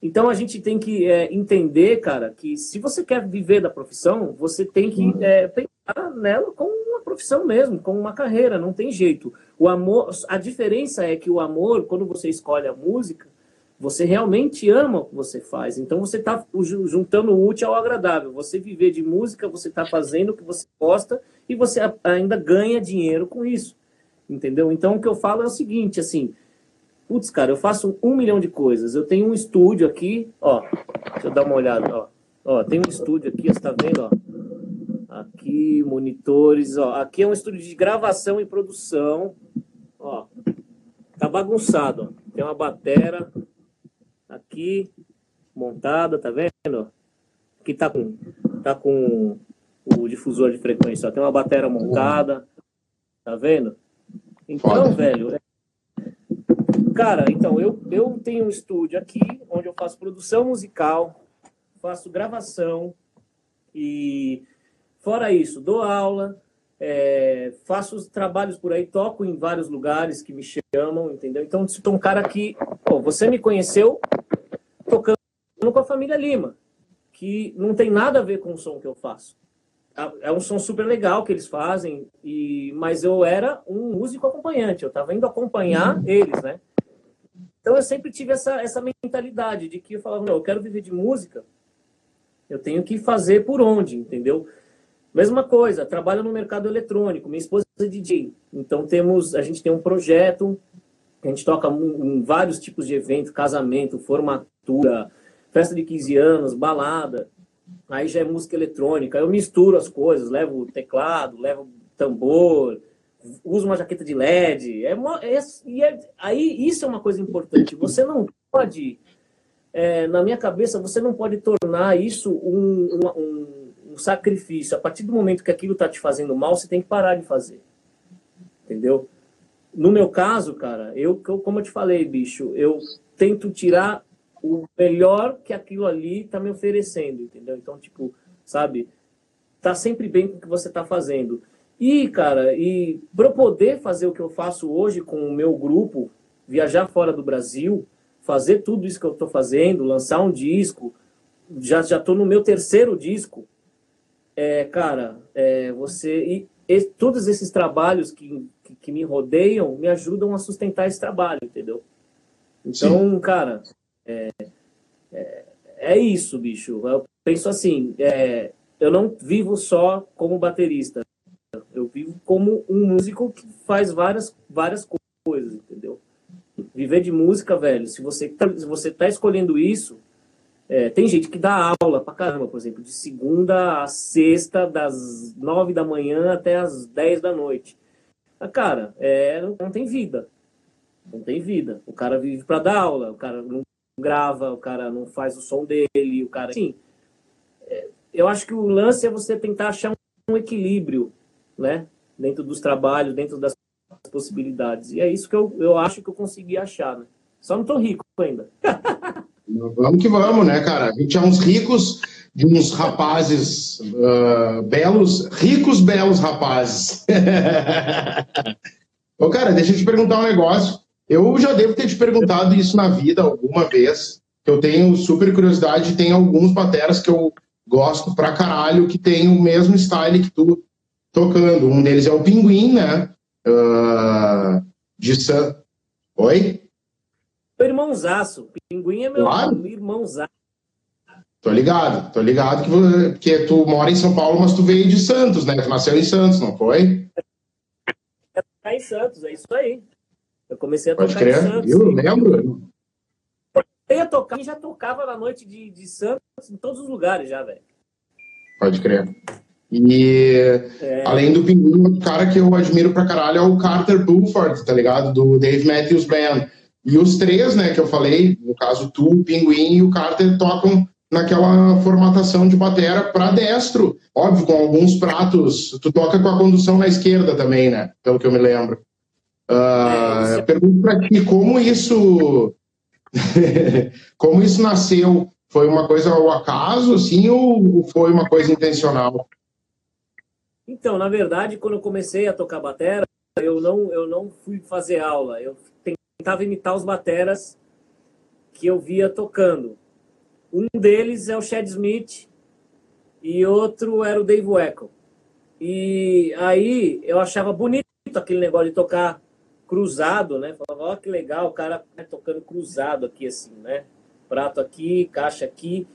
[0.00, 4.32] Então a gente tem que é, entender, cara, que se você quer viver da profissão,
[4.32, 8.92] você tem que é, pensar nela como uma profissão mesmo, como uma carreira, não tem
[8.92, 9.32] jeito.
[9.58, 13.26] O amor, a diferença é que o amor, quando você escolhe a música,
[13.78, 15.78] você realmente ama o que você faz.
[15.78, 18.32] Então você está juntando o útil ao agradável.
[18.32, 22.80] Você viver de música, você está fazendo o que você gosta e você ainda ganha
[22.80, 23.76] dinheiro com isso.
[24.28, 24.72] Entendeu?
[24.72, 26.34] Então o que eu falo é o seguinte, assim,
[27.08, 28.94] Putz, cara, eu faço um milhão de coisas.
[28.94, 30.60] Eu tenho um estúdio aqui, ó.
[31.14, 32.08] Deixa eu dar uma olhada, ó.
[32.44, 34.10] Ó, tem um estúdio aqui, você tá vendo, ó.
[35.08, 36.92] Aqui, monitores, ó.
[36.96, 39.34] Aqui é um estúdio de gravação e produção.
[39.98, 40.26] Ó.
[41.18, 42.32] Tá bagunçado, ó.
[42.34, 43.32] Tem uma batera
[44.28, 44.90] aqui
[45.54, 46.90] montada, tá vendo?
[47.60, 48.16] Aqui tá com
[48.62, 49.38] tá com
[49.84, 51.12] o difusor de frequência, ó.
[51.12, 52.46] Tem uma batera montada.
[53.24, 53.76] Tá vendo?
[54.48, 55.38] Então, velho, é
[56.98, 61.24] Cara, então, eu, eu tenho um estúdio aqui, onde eu faço produção musical,
[61.80, 62.92] faço gravação
[63.72, 64.42] e,
[64.98, 66.42] fora isso, dou aula,
[66.80, 71.44] é, faço os trabalhos por aí, toco em vários lugares que me chamam, entendeu?
[71.44, 74.00] Então, sou um cara que, pô, você me conheceu
[75.72, 76.56] com a família Lima,
[77.12, 79.36] que não tem nada a ver com o som que eu faço.
[80.20, 84.84] É um som super legal que eles fazem, e mas eu era um músico acompanhante,
[84.84, 86.04] eu estava indo acompanhar uhum.
[86.06, 86.60] eles, né?
[87.60, 90.80] Então eu sempre tive essa, essa mentalidade de que eu falava, não, eu quero viver
[90.80, 91.44] de música,
[92.48, 94.46] eu tenho que fazer por onde, entendeu?
[95.12, 99.72] Mesma coisa, trabalho no mercado eletrônico, minha esposa é DJ, então temos, a gente tem
[99.72, 100.60] um projeto,
[101.22, 105.10] a gente toca em vários tipos de eventos, casamento, formatura,
[105.50, 107.28] festa de 15 anos, balada,
[107.88, 112.80] aí já é música eletrônica, eu misturo as coisas, levo teclado, levo tambor,
[113.44, 114.84] usa uma jaqueta de LED.
[114.84, 115.38] É, é,
[115.82, 117.74] é, aí isso é uma coisa importante.
[117.76, 118.98] Você não pode,
[119.72, 124.76] é, na minha cabeça, você não pode tornar isso um, um, um sacrifício.
[124.76, 127.26] A partir do momento que aquilo está te fazendo mal, você tem que parar de
[127.26, 127.60] fazer.
[128.64, 129.08] Entendeu?
[129.74, 132.78] No meu caso, cara, eu, como eu te falei, bicho, eu
[133.16, 134.04] tento tirar
[134.42, 137.56] o melhor que aquilo ali está me oferecendo, entendeu?
[137.56, 138.88] Então, tipo, sabe,
[139.60, 141.42] tá sempre bem com o que você está fazendo.
[141.78, 146.10] E, cara, e para poder fazer o que eu faço hoje com o meu grupo,
[146.46, 147.86] viajar fora do Brasil,
[148.20, 150.94] fazer tudo isso que eu estou fazendo, lançar um disco,
[151.60, 153.46] já já estou no meu terceiro disco,
[154.34, 159.88] é, cara, é, você e, e, todos esses trabalhos que, que, que, me rodeiam me
[159.88, 161.82] ajudam a sustentar esse trabalho, entendeu?
[162.64, 163.20] Então, Sim.
[163.20, 163.62] cara,
[164.08, 164.30] é,
[165.12, 165.44] é,
[165.76, 166.88] é, isso, bicho.
[166.88, 171.02] Eu penso assim, é, eu não vivo só como baterista.
[171.74, 174.88] Eu vivo como um músico que faz várias, várias
[175.24, 176.00] coisas, entendeu?
[176.74, 179.98] Viver de música, velho, se você tá, se você tá escolhendo isso,
[180.68, 185.34] é, tem gente que dá aula pra caramba, por exemplo, de segunda a sexta, das
[185.36, 187.76] nove da manhã até as dez da noite.
[188.40, 190.28] Mas, cara, é, não tem vida.
[191.10, 191.82] Não tem vida.
[191.86, 193.62] O cara vive para dar aula, o cara não
[193.98, 196.52] grava, o cara não faz o som dele, o cara.
[196.52, 196.74] Sim.
[197.66, 199.96] É, eu acho que o lance é você tentar achar
[200.28, 201.12] um equilíbrio
[201.58, 201.86] né?
[202.16, 203.54] Dentro dos trabalhos, dentro das
[204.10, 204.92] possibilidades.
[204.92, 207.04] E é isso que eu, eu acho que eu consegui achar, né?
[207.40, 208.48] Só não tô rico ainda.
[209.76, 210.90] vamos que vamos, né, cara?
[210.90, 212.00] A gente é uns ricos
[212.34, 217.04] de uns rapazes uh, belos, ricos, belos rapazes.
[219.18, 220.78] Ô, cara, deixa eu te perguntar um negócio.
[221.08, 224.20] Eu já devo ter te perguntado isso na vida alguma vez.
[224.44, 225.96] Eu tenho super curiosidade.
[225.96, 227.32] Tem alguns bateras que eu
[227.66, 230.62] gosto pra caralho que tem o mesmo style que tu
[231.12, 231.68] tocando.
[231.68, 233.14] Um deles é o Pinguim, né?
[233.46, 234.64] Uh,
[234.98, 235.56] de San...
[236.16, 236.62] Oi?
[237.58, 238.48] Meu irmãozaço.
[238.68, 239.66] Pinguim é meu claro.
[239.66, 240.28] irmãozaço.
[241.40, 242.64] Tô ligado, tô ligado
[243.18, 245.54] que, que tu mora em São Paulo, mas tu veio de Santos, né?
[245.62, 247.08] Tu nasceu em Santos, não foi?
[248.64, 249.80] É em Santos, é isso aí.
[250.48, 251.36] Eu comecei a Pode tocar crer.
[251.36, 251.70] em Santos.
[251.70, 252.62] Eu lembro.
[253.88, 257.42] Eu ia tocar, já tocava na noite de, de Santos em todos os lugares já,
[257.42, 257.60] velho.
[258.60, 259.08] Pode crer.
[259.70, 260.34] E
[260.80, 261.04] é.
[261.06, 264.72] além do Pinguim, o cara que eu admiro pra caralho é o Carter Buford, tá
[264.72, 265.12] ligado?
[265.12, 266.48] Do Dave Matthews Band.
[266.84, 270.38] E os três, né, que eu falei, no caso tu, o Pinguim e o Carter,
[270.38, 273.96] tocam naquela formatação de batera para destro.
[274.14, 275.70] Óbvio, com alguns pratos.
[275.82, 277.90] Tu toca com a condução na esquerda também, né?
[278.02, 278.80] Pelo que eu me lembro.
[279.50, 282.54] Uh, é, pergunto para ti como isso
[284.16, 285.32] como isso nasceu?
[285.50, 289.26] Foi uma coisa ao acaso assim ou foi uma coisa intencional?
[290.66, 293.06] Então na verdade quando eu comecei a tocar batera
[293.38, 295.40] eu não eu não fui fazer aula.
[295.40, 297.58] Eu tentava imitar os bateras
[298.52, 299.78] que eu via tocando.
[300.52, 302.28] Um deles é o Chad Smith
[303.22, 304.88] e outro era o Dave Weckl
[305.60, 307.84] e aí eu achava bonito
[308.14, 309.20] aquele negócio de tocar
[309.68, 310.54] cruzado, né?
[310.54, 313.84] Falava, ó, oh, que legal, o cara tá tocando cruzado aqui, assim, né?
[314.28, 315.86] Prato aqui, caixa aqui.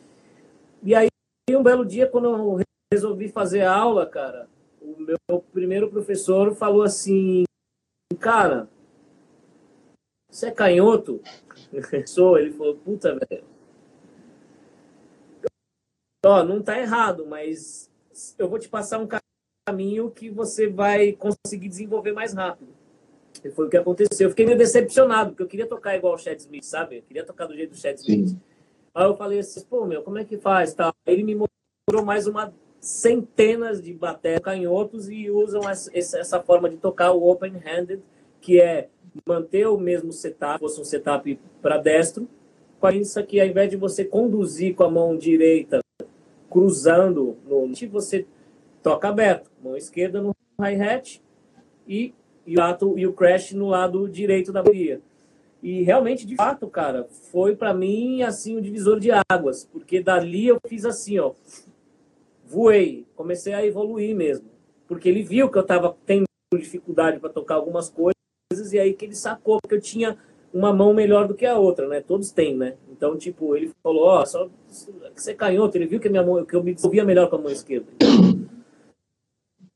[0.84, 1.10] E aí,
[1.50, 2.60] um belo dia, quando eu
[2.94, 4.48] resolvi fazer aula, cara,
[4.80, 7.44] o meu primeiro professor falou assim,
[8.20, 8.70] cara,
[10.30, 11.22] você é canhoto?
[12.06, 12.38] Sou.
[12.38, 13.44] Ele falou, puta, velho.
[16.26, 17.92] Ó, não tá errado, mas
[18.38, 19.08] eu vou te passar um
[19.68, 22.83] caminho que você vai conseguir desenvolver mais rápido.
[23.44, 24.28] E foi o que aconteceu.
[24.28, 26.98] Eu fiquei meio decepcionado, porque eu queria tocar igual o Chad Smith, sabe?
[26.98, 28.30] Eu queria tocar do jeito do Chad Smith.
[28.30, 28.40] Sim.
[28.94, 30.74] Aí eu falei assim, pô, meu, como é que faz?
[30.74, 30.94] Tá?
[31.06, 36.78] Aí ele me mostrou mais uma centenas de baterias canhotos e usam essa forma de
[36.78, 38.02] tocar o open-handed,
[38.42, 38.90] que é
[39.26, 42.28] manter o mesmo setup, fosse um setup para destro,
[42.80, 45.80] com isso aqui, ao invés de você conduzir com a mão direita
[46.50, 48.28] cruzando no você
[48.84, 51.22] toca aberto, mão esquerda no hi-hat
[51.88, 52.14] e
[52.46, 55.02] e o, ato, e o crash no lado direito da bateria.
[55.62, 60.02] E realmente, de fato, cara, foi para mim assim o um divisor de águas, porque
[60.02, 61.32] dali eu fiz assim, ó,
[62.46, 64.46] voei, comecei a evoluir mesmo,
[64.88, 68.14] porque ele viu que eu tava tendo dificuldade para tocar algumas coisas
[68.74, 70.18] e aí que ele sacou que eu tinha
[70.54, 72.02] uma mão melhor do que a outra, né?
[72.02, 72.76] Todos têm, né?
[72.92, 74.50] Então, tipo, ele falou, ó, oh, só
[75.16, 77.40] você é canhoto, ele viu que minha mão, que eu me desenvolvia melhor com a
[77.40, 77.88] mão esquerda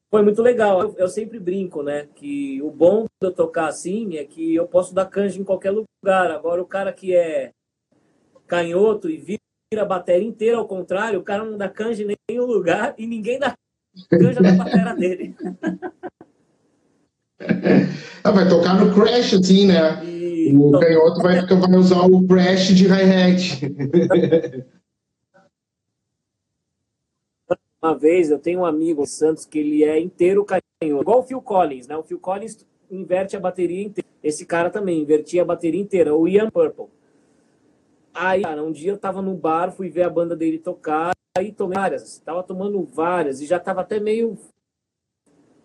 [0.10, 0.82] foi muito legal.
[0.82, 2.08] Eu, eu, sempre brinco, né?
[2.15, 5.72] Que o bom de eu tocar assim é que eu posso dar canja em qualquer
[5.72, 6.32] lugar.
[6.32, 7.52] Agora, o cara que é
[8.48, 9.39] canhoto e vira
[9.82, 13.38] a bateria inteira ao contrário, o cara não dá canja em nenhum lugar e ninguém
[13.38, 13.54] dá
[14.10, 15.36] canja na bateria dele.
[18.24, 20.04] Ah, vai tocar no crash, assim, né?
[20.04, 20.52] E...
[20.54, 23.62] O canhoto vai, vai usar o crash de hi-hat.
[27.88, 31.41] Uma vez eu tenho um amigo Santos que ele é inteiro canhoto, igual o Phil
[31.41, 31.95] Collins, né?
[31.95, 34.10] O Phil Collins inverte a bateria inteira.
[34.21, 36.88] Esse cara também invertia a bateria inteira, o Ian Purple.
[38.13, 41.54] Aí, cara, um dia eu tava no bar, fui ver a banda dele tocar, aí
[41.54, 44.38] tomei várias, tava tomando várias e já tava até meio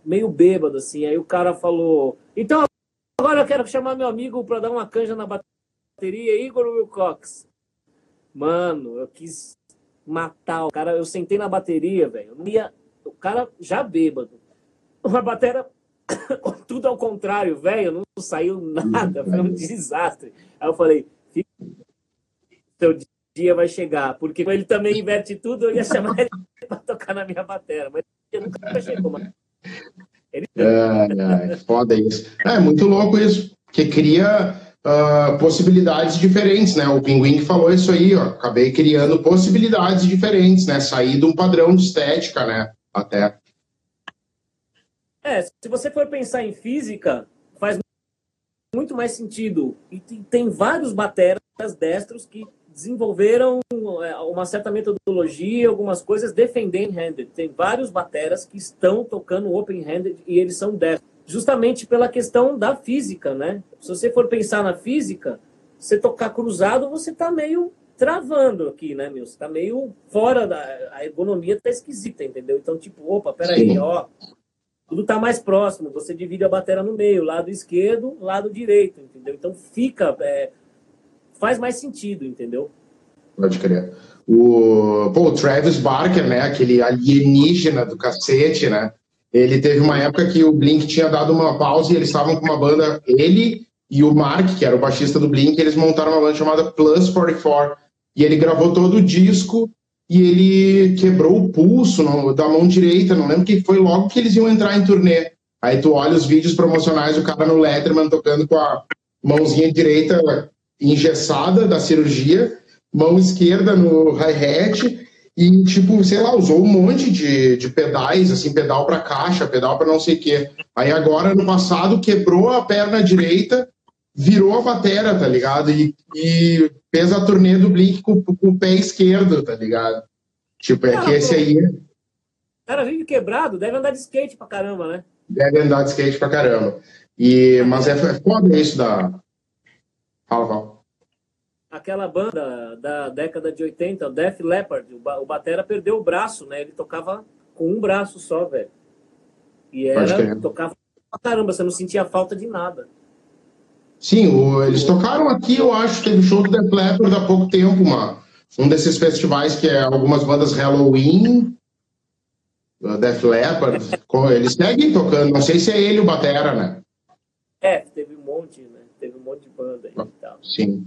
[0.04, 1.04] meio bêbado assim.
[1.04, 2.64] Aí o cara falou: "Então,
[3.18, 7.48] agora eu quero chamar meu amigo para dar uma canja na bateria, Igor Wilcox".
[8.32, 9.56] Mano, eu quis
[10.06, 10.92] matar o cara.
[10.92, 12.36] Eu sentei na bateria, velho.
[13.04, 14.40] O cara já bêbado.
[15.02, 15.66] Uma bateria
[16.66, 17.92] tudo ao contrário, velho.
[17.92, 19.24] Não saiu nada.
[19.24, 20.32] Foi um desastre.
[20.60, 21.06] Aí eu falei,
[22.78, 22.98] seu
[23.34, 24.18] dia vai chegar.
[24.18, 26.30] Porque ele também inverte tudo, eu ia chamar ele
[26.68, 27.90] para tocar na minha bateria.
[27.90, 29.32] Mas ele nunca chegou, mano.
[30.32, 30.46] Ele...
[30.56, 32.34] É, é, foda isso.
[32.44, 33.54] É muito louco isso.
[33.70, 34.54] Que cria
[34.86, 36.86] uh, possibilidades diferentes, né?
[36.88, 38.24] O Pinguim que falou isso aí, ó.
[38.24, 40.80] Acabei criando possibilidades diferentes, né?
[40.80, 42.72] Sair de um padrão de estética, né?
[42.92, 43.38] Até.
[45.24, 47.26] É, se você for pensar em física,
[47.58, 47.78] faz
[48.74, 49.76] muito mais sentido.
[49.90, 51.40] E tem vários bateras
[51.78, 53.60] destros que desenvolveram
[54.02, 57.30] é, uma certa metodologia, algumas coisas defendendo handed.
[57.34, 62.74] Tem vários bateras que estão tocando open-handed e eles são destros justamente pela questão da
[62.76, 63.62] física, né?
[63.80, 65.40] Se você for pensar na física,
[65.78, 69.26] você tocar cruzado, você está meio travando aqui, né, meu?
[69.26, 70.60] Você tá meio fora da...
[70.92, 72.56] A ergonomia tá esquisita, entendeu?
[72.56, 74.06] Então, tipo, opa, peraí, ó...
[74.88, 79.34] Tudo tá mais próximo, você divide a bateria no meio, lado esquerdo, lado direito, entendeu?
[79.34, 80.16] Então, fica...
[80.20, 80.50] É...
[81.38, 82.70] faz mais sentido, entendeu?
[83.36, 83.94] Pode crer.
[84.26, 86.40] O, pô, o Travis Barker, né?
[86.40, 88.92] Aquele alienígena do cacete, né?
[89.32, 92.44] Ele teve uma época que o Blink tinha dado uma pausa e eles estavam com
[92.44, 96.20] uma banda, ele e o Mark, que era o baixista do Blink, eles montaram uma
[96.20, 97.76] banda chamada Plus 44.
[98.16, 99.70] E ele gravou todo o disco
[100.08, 102.02] e ele quebrou o pulso
[102.34, 105.32] da mão direita, não lembro que foi logo que eles iam entrar em turnê.
[105.62, 108.82] Aí tu olha os vídeos promocionais, o cara no Letterman tocando com a
[109.22, 112.58] mãozinha direita engessada da cirurgia,
[112.92, 118.52] mão esquerda no hi-hat e, tipo, sei lá, usou um monte de, de pedais, assim,
[118.52, 120.50] pedal para caixa, pedal para não sei o quê.
[120.76, 123.68] Aí agora, no passado, quebrou a perna direita
[124.14, 125.70] virou a batera, tá ligado?
[125.70, 130.02] E, e fez a turnê do Blink com, com, o pé esquerdo, tá ligado?
[130.60, 131.56] Tipo, é que esse aí.
[131.56, 135.04] O cara vive quebrado, deve andar de skate pra caramba, né?
[135.28, 136.78] Deve andar de skate pra caramba.
[137.18, 139.12] E, mas é, é foda isso da.
[140.26, 140.81] Fala, fala.
[141.72, 146.60] Aquela banda da década de 80, o Def Leppard, o Batera perdeu o braço, né?
[146.60, 148.68] Ele tocava com um braço só, velho.
[149.72, 150.76] E era, tocava
[151.10, 152.86] pra caramba, você não sentia falta de nada.
[153.98, 157.82] Sim, o, eles tocaram aqui, eu acho, teve show do The Leppard há pouco tempo,
[157.82, 158.22] uma,
[158.58, 161.56] um desses festivais que é algumas bandas Halloween,
[163.00, 163.82] Def Leppard,
[164.34, 166.82] eles seguem tocando, não sei se é ele o Batera, né?
[167.62, 168.80] É, teve um monte, né?
[169.00, 170.38] Teve um monte de banda aí e tal.
[170.42, 170.84] Sim.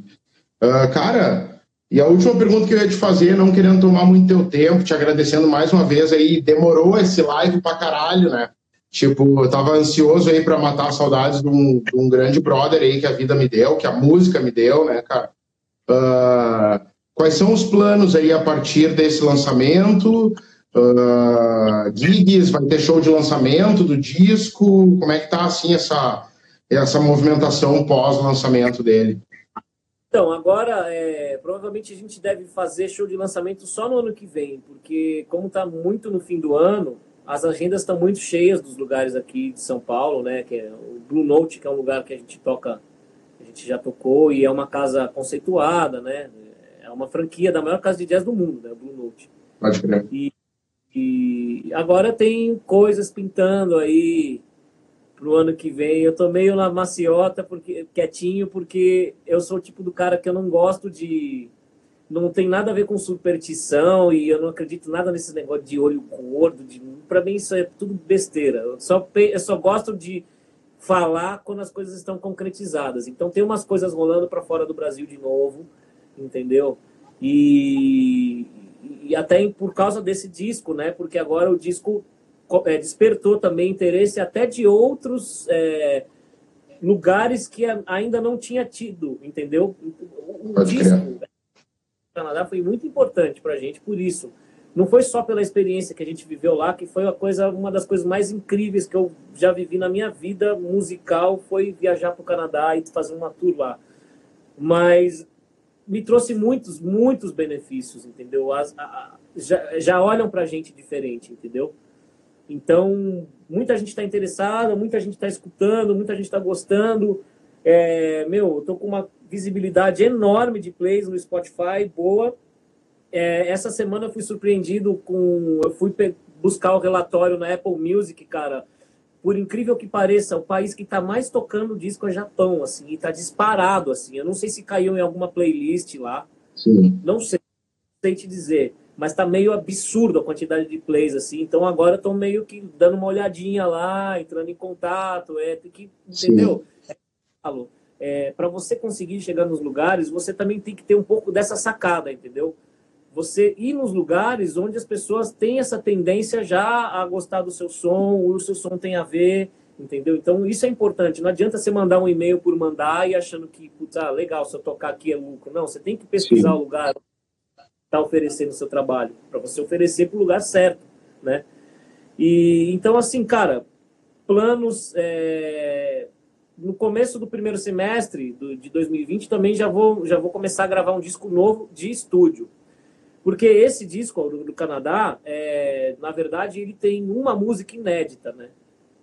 [0.63, 4.27] Uh, cara, e a última pergunta que eu ia te fazer, não querendo tomar muito
[4.27, 8.49] teu tempo, te agradecendo mais uma vez aí, demorou esse live pra caralho, né?
[8.91, 12.99] Tipo, eu tava ansioso aí para matar saudades de um, de um, grande brother aí
[12.99, 15.29] que a vida me deu, que a música me deu, né, cara?
[15.89, 20.33] Uh, quais são os planos aí a partir desse lançamento?
[20.73, 24.97] Uh, gigs, vai ter show de lançamento do disco?
[24.97, 26.27] Como é que tá, assim, essa,
[26.69, 29.21] essa movimentação pós-lançamento dele?
[30.15, 34.25] Então, agora, é, provavelmente a gente deve fazer show de lançamento só no ano que
[34.25, 36.97] vem, porque como tá muito no fim do ano,
[37.27, 40.41] as agendas estão muito cheias dos lugares aqui de São Paulo, né?
[40.41, 42.79] Que é o Blue Note, que é um lugar que a gente toca,
[43.41, 46.29] a gente já tocou e é uma casa conceituada, né?
[46.81, 48.71] É uma franquia da maior casa de jazz do mundo, né?
[48.71, 49.29] O Blue Note.
[49.59, 50.05] Pode crer.
[50.09, 50.31] E,
[50.95, 54.39] e agora tem coisas pintando aí
[55.15, 56.01] pro ano que vem.
[56.01, 60.27] Eu tô meio na maciota, porque, quietinho, porque eu sou o tipo do cara que
[60.27, 61.49] eu não gosto de
[62.09, 65.79] não tem nada a ver com superstição e eu não acredito nada nesse negócio de
[65.79, 66.63] olho gordo.
[66.63, 66.79] De...
[67.07, 68.59] Para mim, isso é tudo besteira.
[68.59, 70.23] Eu só, eu só gosto de
[70.77, 73.07] falar quando as coisas estão concretizadas.
[73.07, 75.65] Então, tem umas coisas rolando para fora do Brasil de novo,
[76.15, 76.77] entendeu?
[77.19, 78.45] E,
[79.03, 80.91] e até por causa desse disco, né?
[80.91, 82.05] Porque agora o disco
[82.79, 85.47] despertou também interesse até de outros.
[85.49, 86.05] É,
[86.81, 89.75] lugares que ainda não tinha tido, entendeu?
[90.43, 91.19] O, disco,
[92.13, 94.31] Canadá foi muito importante para a gente por isso.
[94.75, 97.71] Não foi só pela experiência que a gente viveu lá, que foi uma coisa, uma
[97.71, 102.21] das coisas mais incríveis que eu já vivi na minha vida musical, foi viajar para
[102.21, 103.79] o Canadá e fazer uma tour lá.
[104.57, 105.25] Mas
[105.87, 108.51] me trouxe muitos, muitos benefícios, entendeu?
[108.51, 111.73] As, a, a, já, já olham para a gente diferente, entendeu?
[112.49, 117.23] Então, muita gente está interessada, muita gente está escutando, muita gente está gostando.
[117.63, 122.35] É, meu, eu tô com uma visibilidade enorme de plays no Spotify, boa.
[123.11, 125.61] É, essa semana eu fui surpreendido com.
[125.63, 125.93] Eu fui
[126.41, 128.65] buscar o relatório na Apple Music, cara.
[129.23, 132.93] Por incrível que pareça, o país que está mais tocando disco é Japão, assim, e
[132.93, 134.17] está disparado, assim.
[134.17, 136.27] Eu não sei se caiu em alguma playlist lá.
[136.55, 136.99] Sim.
[137.03, 138.75] Não sei, não sei te dizer.
[138.97, 141.41] Mas está meio absurdo a quantidade de plays, assim.
[141.41, 145.89] Então agora estou meio que dando uma olhadinha lá, entrando em contato, é, tem que,
[146.07, 146.63] entendeu?
[146.81, 146.95] Sim
[147.99, 151.55] é, para você conseguir chegar nos lugares, você também tem que ter um pouco dessa
[151.55, 152.55] sacada, entendeu?
[153.13, 157.69] Você ir nos lugares onde as pessoas têm essa tendência já a gostar do seu
[157.69, 160.15] som, o seu som tem a ver, entendeu?
[160.15, 161.21] Então isso é importante.
[161.21, 164.55] Não adianta você mandar um e-mail por mandar e achando que, putz, ah, legal, se
[164.55, 165.53] eu tocar aqui é lucro.
[165.53, 166.57] Não, você tem que pesquisar Sim.
[166.57, 166.93] o lugar
[167.95, 170.85] está oferecendo seu trabalho, para você oferecer para o lugar certo,
[171.21, 171.43] né?
[172.17, 173.65] E então, assim, cara,
[174.27, 174.93] planos.
[174.95, 176.07] É
[176.57, 180.67] no começo do primeiro semestre do, de 2020 também já vou, já vou começar a
[180.67, 182.49] gravar um disco novo de estúdio.
[183.23, 188.49] Porque esse disco do, do Canadá, é, na verdade, ele tem uma música inédita, né?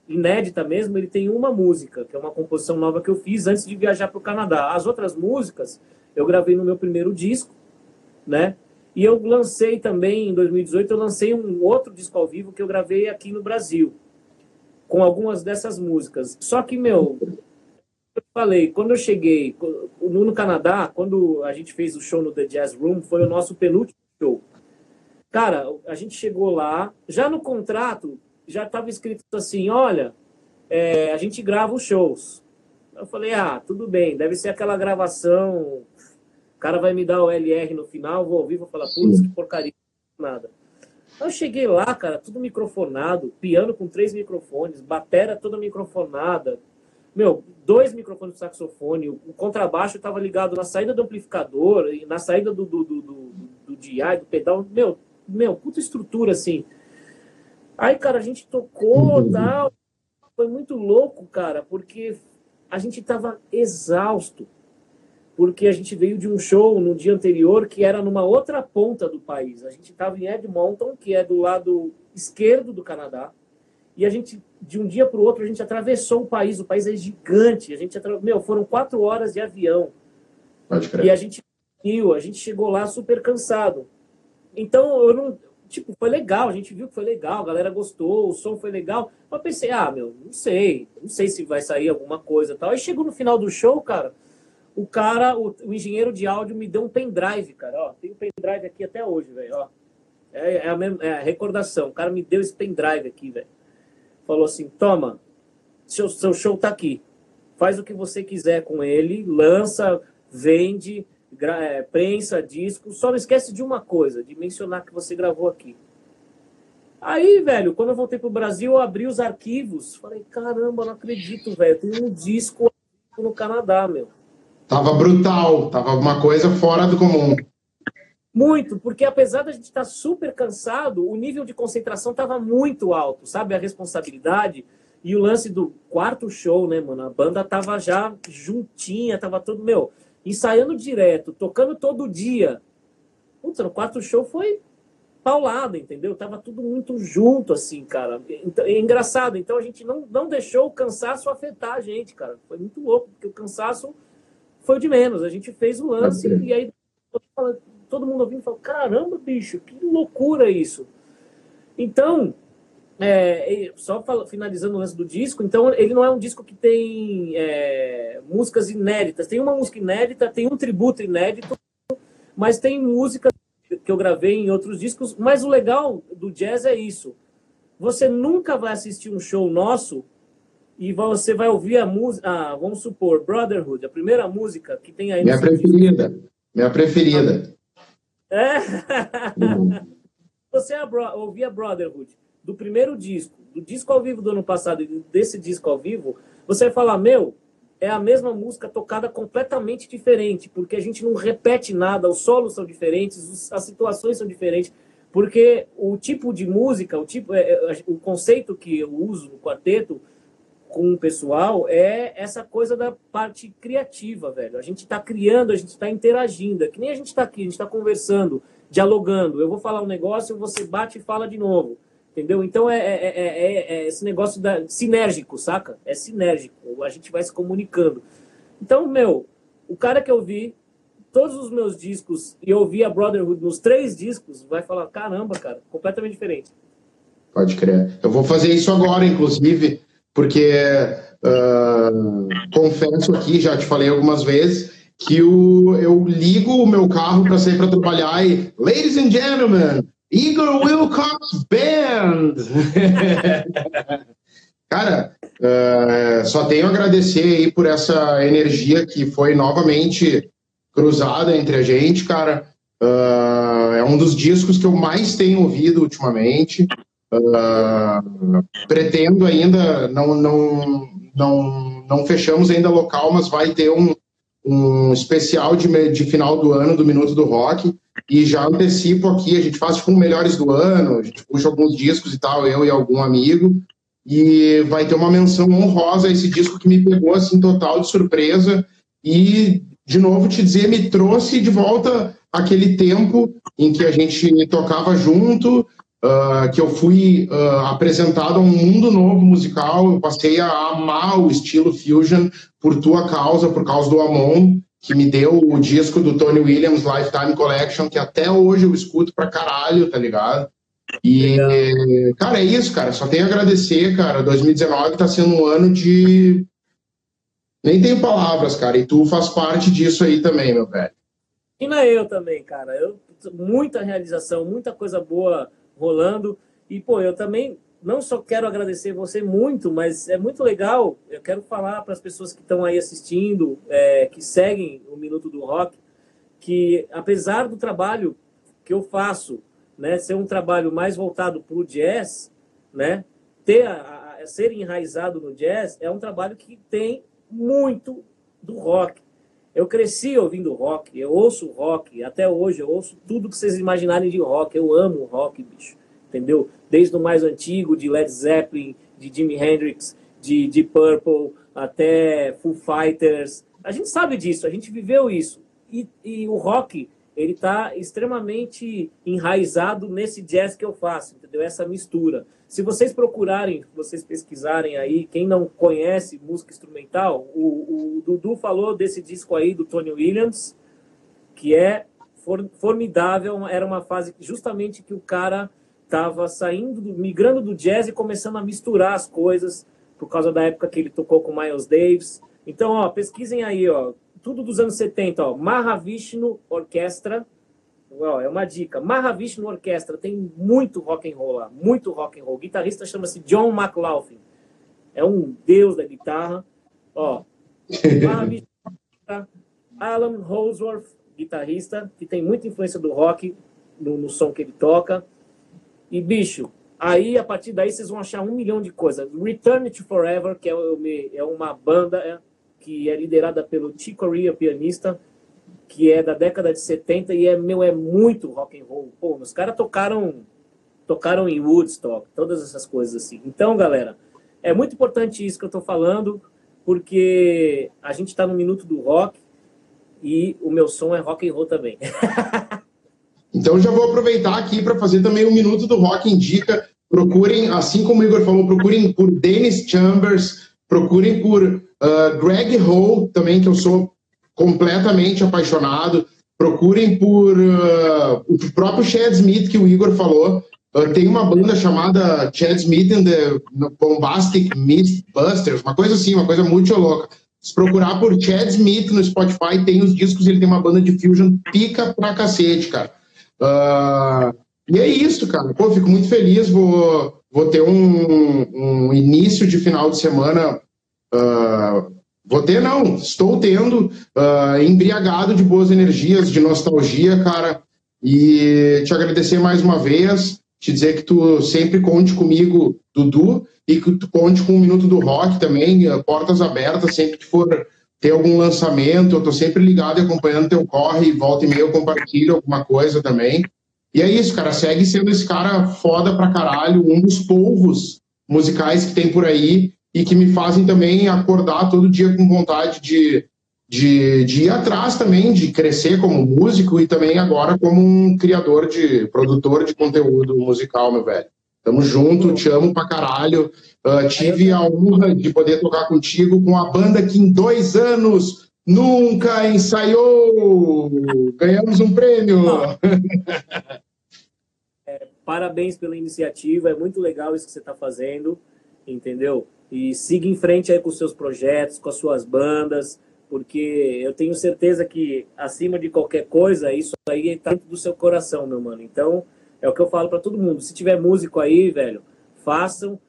[0.09, 3.67] Inédita mesmo, ele tem uma música, que é uma composição nova que eu fiz antes
[3.67, 4.73] de viajar para o Canadá.
[4.73, 5.81] As outras músicas
[6.15, 7.55] eu gravei no meu primeiro disco,
[8.27, 8.57] né?
[8.95, 12.67] E eu lancei também, em 2018, eu lancei um outro disco ao vivo que eu
[12.67, 13.95] gravei aqui no Brasil,
[14.87, 16.37] com algumas dessas músicas.
[16.41, 17.19] Só que, meu,
[18.15, 19.57] eu falei, quando eu cheguei
[20.01, 23.55] no Canadá, quando a gente fez o show no The Jazz Room, foi o nosso
[23.55, 24.43] penúltimo show.
[25.31, 30.15] Cara, a gente chegou lá, já no contrato, já estava escrito assim: olha,
[30.69, 32.45] é, a gente grava os shows.
[32.95, 35.85] Eu falei: ah, tudo bem, deve ser aquela gravação.
[36.63, 39.29] O cara vai me dar o LR no final, vou ouvir, vou falar: putz, que
[39.31, 39.73] porcaria,
[40.17, 40.49] nada.
[41.21, 46.61] Eu cheguei lá, cara, tudo microfonado, piano com três microfones, batera toda microfonada.
[47.17, 52.19] Meu, dois microfones de saxofone, o contrabaixo estava ligado na saída do amplificador, e na
[52.19, 53.33] saída do, do, do, do,
[53.67, 54.65] do DI, do pedal.
[54.71, 54.97] Meu,
[55.27, 56.65] meu, puta estrutura assim.
[57.77, 59.73] Aí, cara, a gente tocou tal.
[60.37, 62.17] Foi muito louco, cara, porque
[62.71, 64.47] a gente estava exausto,
[65.37, 69.09] porque a gente veio de um show no dia anterior que era numa outra ponta
[69.09, 69.65] do país.
[69.65, 73.33] A gente estava em Edmonton, que é do lado esquerdo do Canadá,
[73.97, 76.59] e a gente, de um dia para o outro, a gente atravessou o país.
[76.59, 77.75] O país é gigante.
[77.75, 78.19] A gente atra...
[78.21, 79.93] Meu, foram quatro horas de avião.
[81.03, 81.43] E a gente
[82.15, 83.89] a gente chegou lá super cansado.
[84.57, 85.39] Então, eu não.
[85.69, 88.71] Tipo, foi legal, a gente viu que foi legal, a galera gostou, o som foi
[88.71, 89.11] legal.
[89.31, 92.71] Mas pensei, ah, meu, não sei, não sei se vai sair alguma coisa tal.
[92.71, 94.15] Aí chegou no final do show, cara,
[94.75, 97.93] o cara, o, o engenheiro de áudio me deu um pendrive, cara, ó.
[97.95, 99.69] Tem um pendrive aqui até hoje, velho, ó.
[100.33, 101.89] É, é, a mesma, é a recordação.
[101.89, 103.47] O cara me deu esse pendrive aqui, velho.
[104.27, 105.21] Falou assim: toma,
[105.87, 107.03] seu, seu show tá aqui.
[107.57, 110.01] Faz o que você quiser com ele, lança,
[110.31, 111.07] vende,
[111.41, 115.77] é, prensa, disco, só não esquece de uma coisa, de mencionar que você gravou aqui.
[117.01, 121.55] Aí, velho, quando eu voltei pro Brasil, eu abri os arquivos, falei, caramba, não acredito,
[121.57, 122.73] velho, tem um disco
[123.19, 124.09] no Canadá, meu.
[124.73, 127.37] Tava brutal, tava uma coisa fora do comum.
[128.35, 133.27] Muito, porque apesar da gente estar super cansado, o nível de concentração tava muito alto,
[133.27, 133.55] sabe?
[133.55, 134.65] A responsabilidade
[135.05, 137.03] e o lance do quarto show, né, mano?
[137.03, 139.93] A banda tava já juntinha, tava todo, meu,
[140.25, 142.63] ensaiando direto, tocando todo dia.
[143.43, 144.59] Putz, no quarto show foi
[145.23, 146.15] paulada, entendeu?
[146.15, 148.23] Tava tudo muito junto, assim, cara.
[148.27, 149.37] Então, é engraçado.
[149.37, 152.39] Então a gente não, não deixou o cansaço afetar a gente, cara.
[152.49, 153.95] Foi muito louco, porque o cansaço
[154.63, 155.23] foi de menos.
[155.23, 156.73] A gente fez o lance e aí
[157.89, 160.87] todo mundo ouvindo falou: caramba, bicho, que loucura isso.
[161.77, 162.35] Então,
[162.99, 167.37] é, só finalizando o lance do disco, então ele não é um disco que tem
[167.37, 169.27] é, músicas inéditas.
[169.27, 171.59] Tem uma música inédita, tem um tributo inédito,
[172.37, 173.33] mas tem músicas
[173.85, 175.15] que eu gravei em outros discos.
[175.17, 177.17] Mas o legal do jazz é isso.
[177.79, 180.05] Você nunca vai assistir um show nosso
[180.83, 185.13] e você vai ouvir a música, ah, vamos supor, Brotherhood, a primeira música que tem
[185.13, 185.23] aí.
[185.23, 186.19] Minha preferida.
[186.53, 187.55] Minha preferida.
[188.29, 188.57] É?
[189.39, 189.93] Uhum.
[190.51, 190.75] Você
[191.15, 195.39] ouvir a Brotherhood do primeiro disco, do disco ao vivo do ano passado e desse
[195.39, 196.17] disco ao vivo,
[196.49, 197.37] você vai falar, meu,
[197.81, 202.55] é a mesma música tocada completamente diferente, porque a gente não repete nada, os solos
[202.55, 204.73] são diferentes, as situações são diferentes,
[205.13, 209.39] porque o tipo de música, o tipo, é, é, o conceito que eu uso no
[209.39, 210.01] quarteto
[210.73, 214.59] com o pessoal é essa coisa da parte criativa, velho.
[214.59, 217.43] A gente está criando, a gente está interagindo, é que nem a gente está aqui,
[217.43, 219.41] a gente está conversando, dialogando.
[219.41, 221.77] Eu vou falar um negócio, você bate e fala de novo.
[222.11, 222.43] Entendeu?
[222.43, 225.79] Então é, é, é, é, esse negócio da, sinérgico, saca?
[225.85, 226.83] É sinérgico.
[226.83, 228.03] A gente vai se comunicando.
[228.61, 229.27] Então, meu,
[229.69, 230.55] o cara que eu vi
[231.13, 235.39] todos os meus discos e eu vi a Brotherhood nos três discos, vai falar: caramba,
[235.39, 236.51] cara, completamente diferente.
[237.33, 237.99] Pode crer.
[238.03, 239.81] Eu vou fazer isso agora, inclusive,
[240.15, 240.53] porque
[241.25, 247.25] uh, confesso aqui, já te falei algumas vezes, que o, eu ligo o meu carro
[247.25, 252.35] para sair para trabalhar e, ladies and gentlemen, Igor Wilcox Band!
[254.69, 260.31] Cara, uh, só tenho a agradecer aí por essa energia que foi novamente
[260.73, 262.47] cruzada entre a gente, cara.
[262.83, 266.67] Uh, é um dos discos que eu mais tenho ouvido ultimamente.
[267.13, 273.95] Uh, pretendo ainda, não, não, não, não fechamos ainda local, mas vai ter um,
[274.45, 277.75] um especial de, de final do ano do Minuto do Rock.
[278.11, 281.77] E já antecipo aqui, a gente faz tipo melhores do ano, a gente puxa alguns
[281.77, 283.55] discos e tal, eu e algum amigo,
[284.07, 287.89] e vai ter uma menção honrosa a esse disco que me pegou assim total de
[287.89, 288.67] surpresa
[289.05, 294.47] e de novo te dizer, me trouxe de volta aquele tempo em que a gente
[294.47, 295.67] tocava junto,
[296.05, 301.21] uh, que eu fui uh, apresentado a um mundo novo musical, eu passei a amar
[301.21, 302.29] o estilo fusion
[302.61, 306.83] por tua causa, por causa do Amon, que me deu o disco do Tony Williams
[306.83, 310.51] Lifetime Collection, que até hoje eu escuto pra caralho, tá ligado?
[311.03, 311.37] E,
[312.19, 312.93] cara, é isso, cara.
[312.93, 314.23] Só tenho a agradecer, cara.
[314.23, 316.45] 2019 tá sendo um ano de.
[317.65, 318.77] Nem tenho palavras, cara.
[318.77, 320.91] E tu faz parte disso aí também, meu velho.
[321.61, 322.75] E não é eu também, cara.
[322.75, 323.01] Eu,
[323.33, 325.49] muita realização, muita coisa boa
[325.83, 326.39] rolando.
[326.71, 330.97] E, pô, eu também não só quero agradecer você muito, mas é muito legal.
[331.11, 335.29] Eu quero falar para as pessoas que estão aí assistindo, é, que seguem o Minuto
[335.29, 335.77] do Rock,
[336.39, 338.17] que apesar do trabalho
[338.65, 339.43] que eu faço,
[339.77, 342.33] né, ser um trabalho mais voltado para o jazz,
[342.73, 343.05] né,
[343.45, 348.05] ter a, a, ser enraizado no jazz, é um trabalho que tem muito
[348.41, 349.02] do rock.
[349.55, 354.11] Eu cresci ouvindo rock, eu ouço rock, até hoje eu ouço tudo que vocês imaginarem
[354.11, 354.57] de rock.
[354.57, 355.77] Eu amo rock, bicho
[356.13, 356.51] entendeu?
[356.71, 362.55] Desde o mais antigo, de Led Zeppelin, de Jimi Hendrix, de, de Purple, até Foo
[362.55, 363.45] Fighters.
[363.65, 365.41] A gente sabe disso, a gente viveu isso.
[365.73, 371.41] E, e o rock, ele está extremamente enraizado nesse jazz que eu faço, entendeu?
[371.41, 372.27] Essa mistura.
[372.53, 378.77] Se vocês procurarem, vocês pesquisarem aí, quem não conhece música instrumental, o, o Dudu falou
[378.77, 380.55] desse disco aí do Tony Williams,
[381.35, 381.87] que é
[382.59, 383.49] formidável.
[383.49, 385.49] Era uma fase justamente que o cara
[385.85, 389.67] estava saindo, migrando do jazz e começando a misturar as coisas
[389.99, 392.21] por causa da época que ele tocou com Miles Davis.
[392.47, 397.27] Então, ó, pesquisem aí, ó, tudo dos anos 70, ó, Mahavishnu Orquestra,
[398.01, 398.81] ó, é uma dica.
[398.81, 402.37] Mahavishnu Orquestra tem muito rock and roll lá, muito rock and roll.
[402.37, 404.21] O guitarrista chama-se John McLaughlin.
[404.95, 406.45] É um deus da guitarra.
[406.95, 407.25] Ó,
[408.05, 408.47] Mahavishnu
[409.79, 413.35] Alan Holsworth, guitarrista, que tem muita influência do rock
[413.81, 415.05] no, no som que ele toca.
[415.91, 419.09] E, bicho, aí a partir daí vocês vão achar um milhão de coisas.
[419.13, 420.53] Return to Forever, que é,
[421.15, 422.19] é uma banda é,
[422.61, 425.01] que é liderada pelo Chick Corea, pianista,
[425.73, 428.93] que é da década de 70 e é meu é muito rock and roll.
[429.01, 430.17] Pô, os caras tocaram
[430.87, 433.23] tocaram em Woodstock, todas essas coisas assim.
[433.25, 433.97] Então, galera,
[434.43, 436.21] é muito importante isso que eu estou falando,
[436.67, 439.19] porque a gente está no minuto do rock
[440.03, 441.79] e o meu som é rock and roll também.
[443.33, 446.69] então já vou aproveitar aqui para fazer também um minuto do rock indica.
[446.91, 453.09] Procurem, assim como o Igor falou, procurem por Dennis Chambers, procurem por uh, Greg Hall
[453.09, 453.92] também, que eu sou
[454.43, 456.05] completamente apaixonado.
[456.37, 460.43] Procurem por uh, o próprio Chad Smith, que o Igor falou.
[460.75, 463.39] Uh, tem uma banda chamada Chad Smith and the
[463.79, 467.09] Bombastic Mythbusters, uma coisa assim, uma coisa muito louca.
[467.41, 470.99] Se procurar por Chad Smith no Spotify, tem os discos, ele tem uma banda de
[470.99, 472.91] fusion pica pra cacete, cara.
[473.41, 474.37] Uh,
[474.69, 475.55] e é isso, cara.
[475.55, 480.61] Pô, fico muito feliz, vou, vou ter um, um início de final de semana
[481.15, 481.92] uh,
[482.33, 487.61] Vou ter, não, estou tendo, uh, embriagado de boas energias, de nostalgia, cara,
[488.03, 493.79] e te agradecer mais uma vez, te dizer que tu sempre conte comigo, Dudu, e
[493.79, 497.67] que tu conte com o Minuto do Rock também, uh, portas abertas, sempre que for
[498.01, 501.61] ter algum lançamento, eu tô sempre ligado e acompanhando teu corre, e volta e meia
[501.61, 503.45] eu compartilho alguma coisa também.
[503.95, 508.87] E é isso, cara, segue sendo esse cara foda pra caralho, um dos povos musicais
[508.87, 513.27] que tem por aí, e que me fazem também acordar todo dia com vontade de,
[513.69, 518.69] de, de ir atrás também, de crescer como músico e também agora como um criador
[518.69, 521.27] de, produtor de conteúdo musical, meu velho.
[521.63, 523.53] Tamo junto, te amo pra caralho.
[523.87, 528.51] Uh, tive a honra de poder tocar contigo com a banda que em dois anos
[528.67, 530.91] nunca ensaiou.
[531.37, 532.43] Ganhamos um prêmio.
[534.85, 538.37] É, parabéns pela iniciativa, é muito legal isso que você está fazendo,
[538.85, 539.47] entendeu?
[539.73, 543.01] E siga em frente aí com os seus projetos, com as suas bandas,
[543.31, 547.95] porque eu tenho certeza que acima de qualquer coisa, isso aí está dentro do seu
[547.95, 548.83] coração, meu mano.
[548.83, 549.25] Então,
[549.63, 550.61] é o que eu falo para todo mundo.
[550.61, 552.03] Se tiver músico aí, velho,
[552.45, 553.01] façam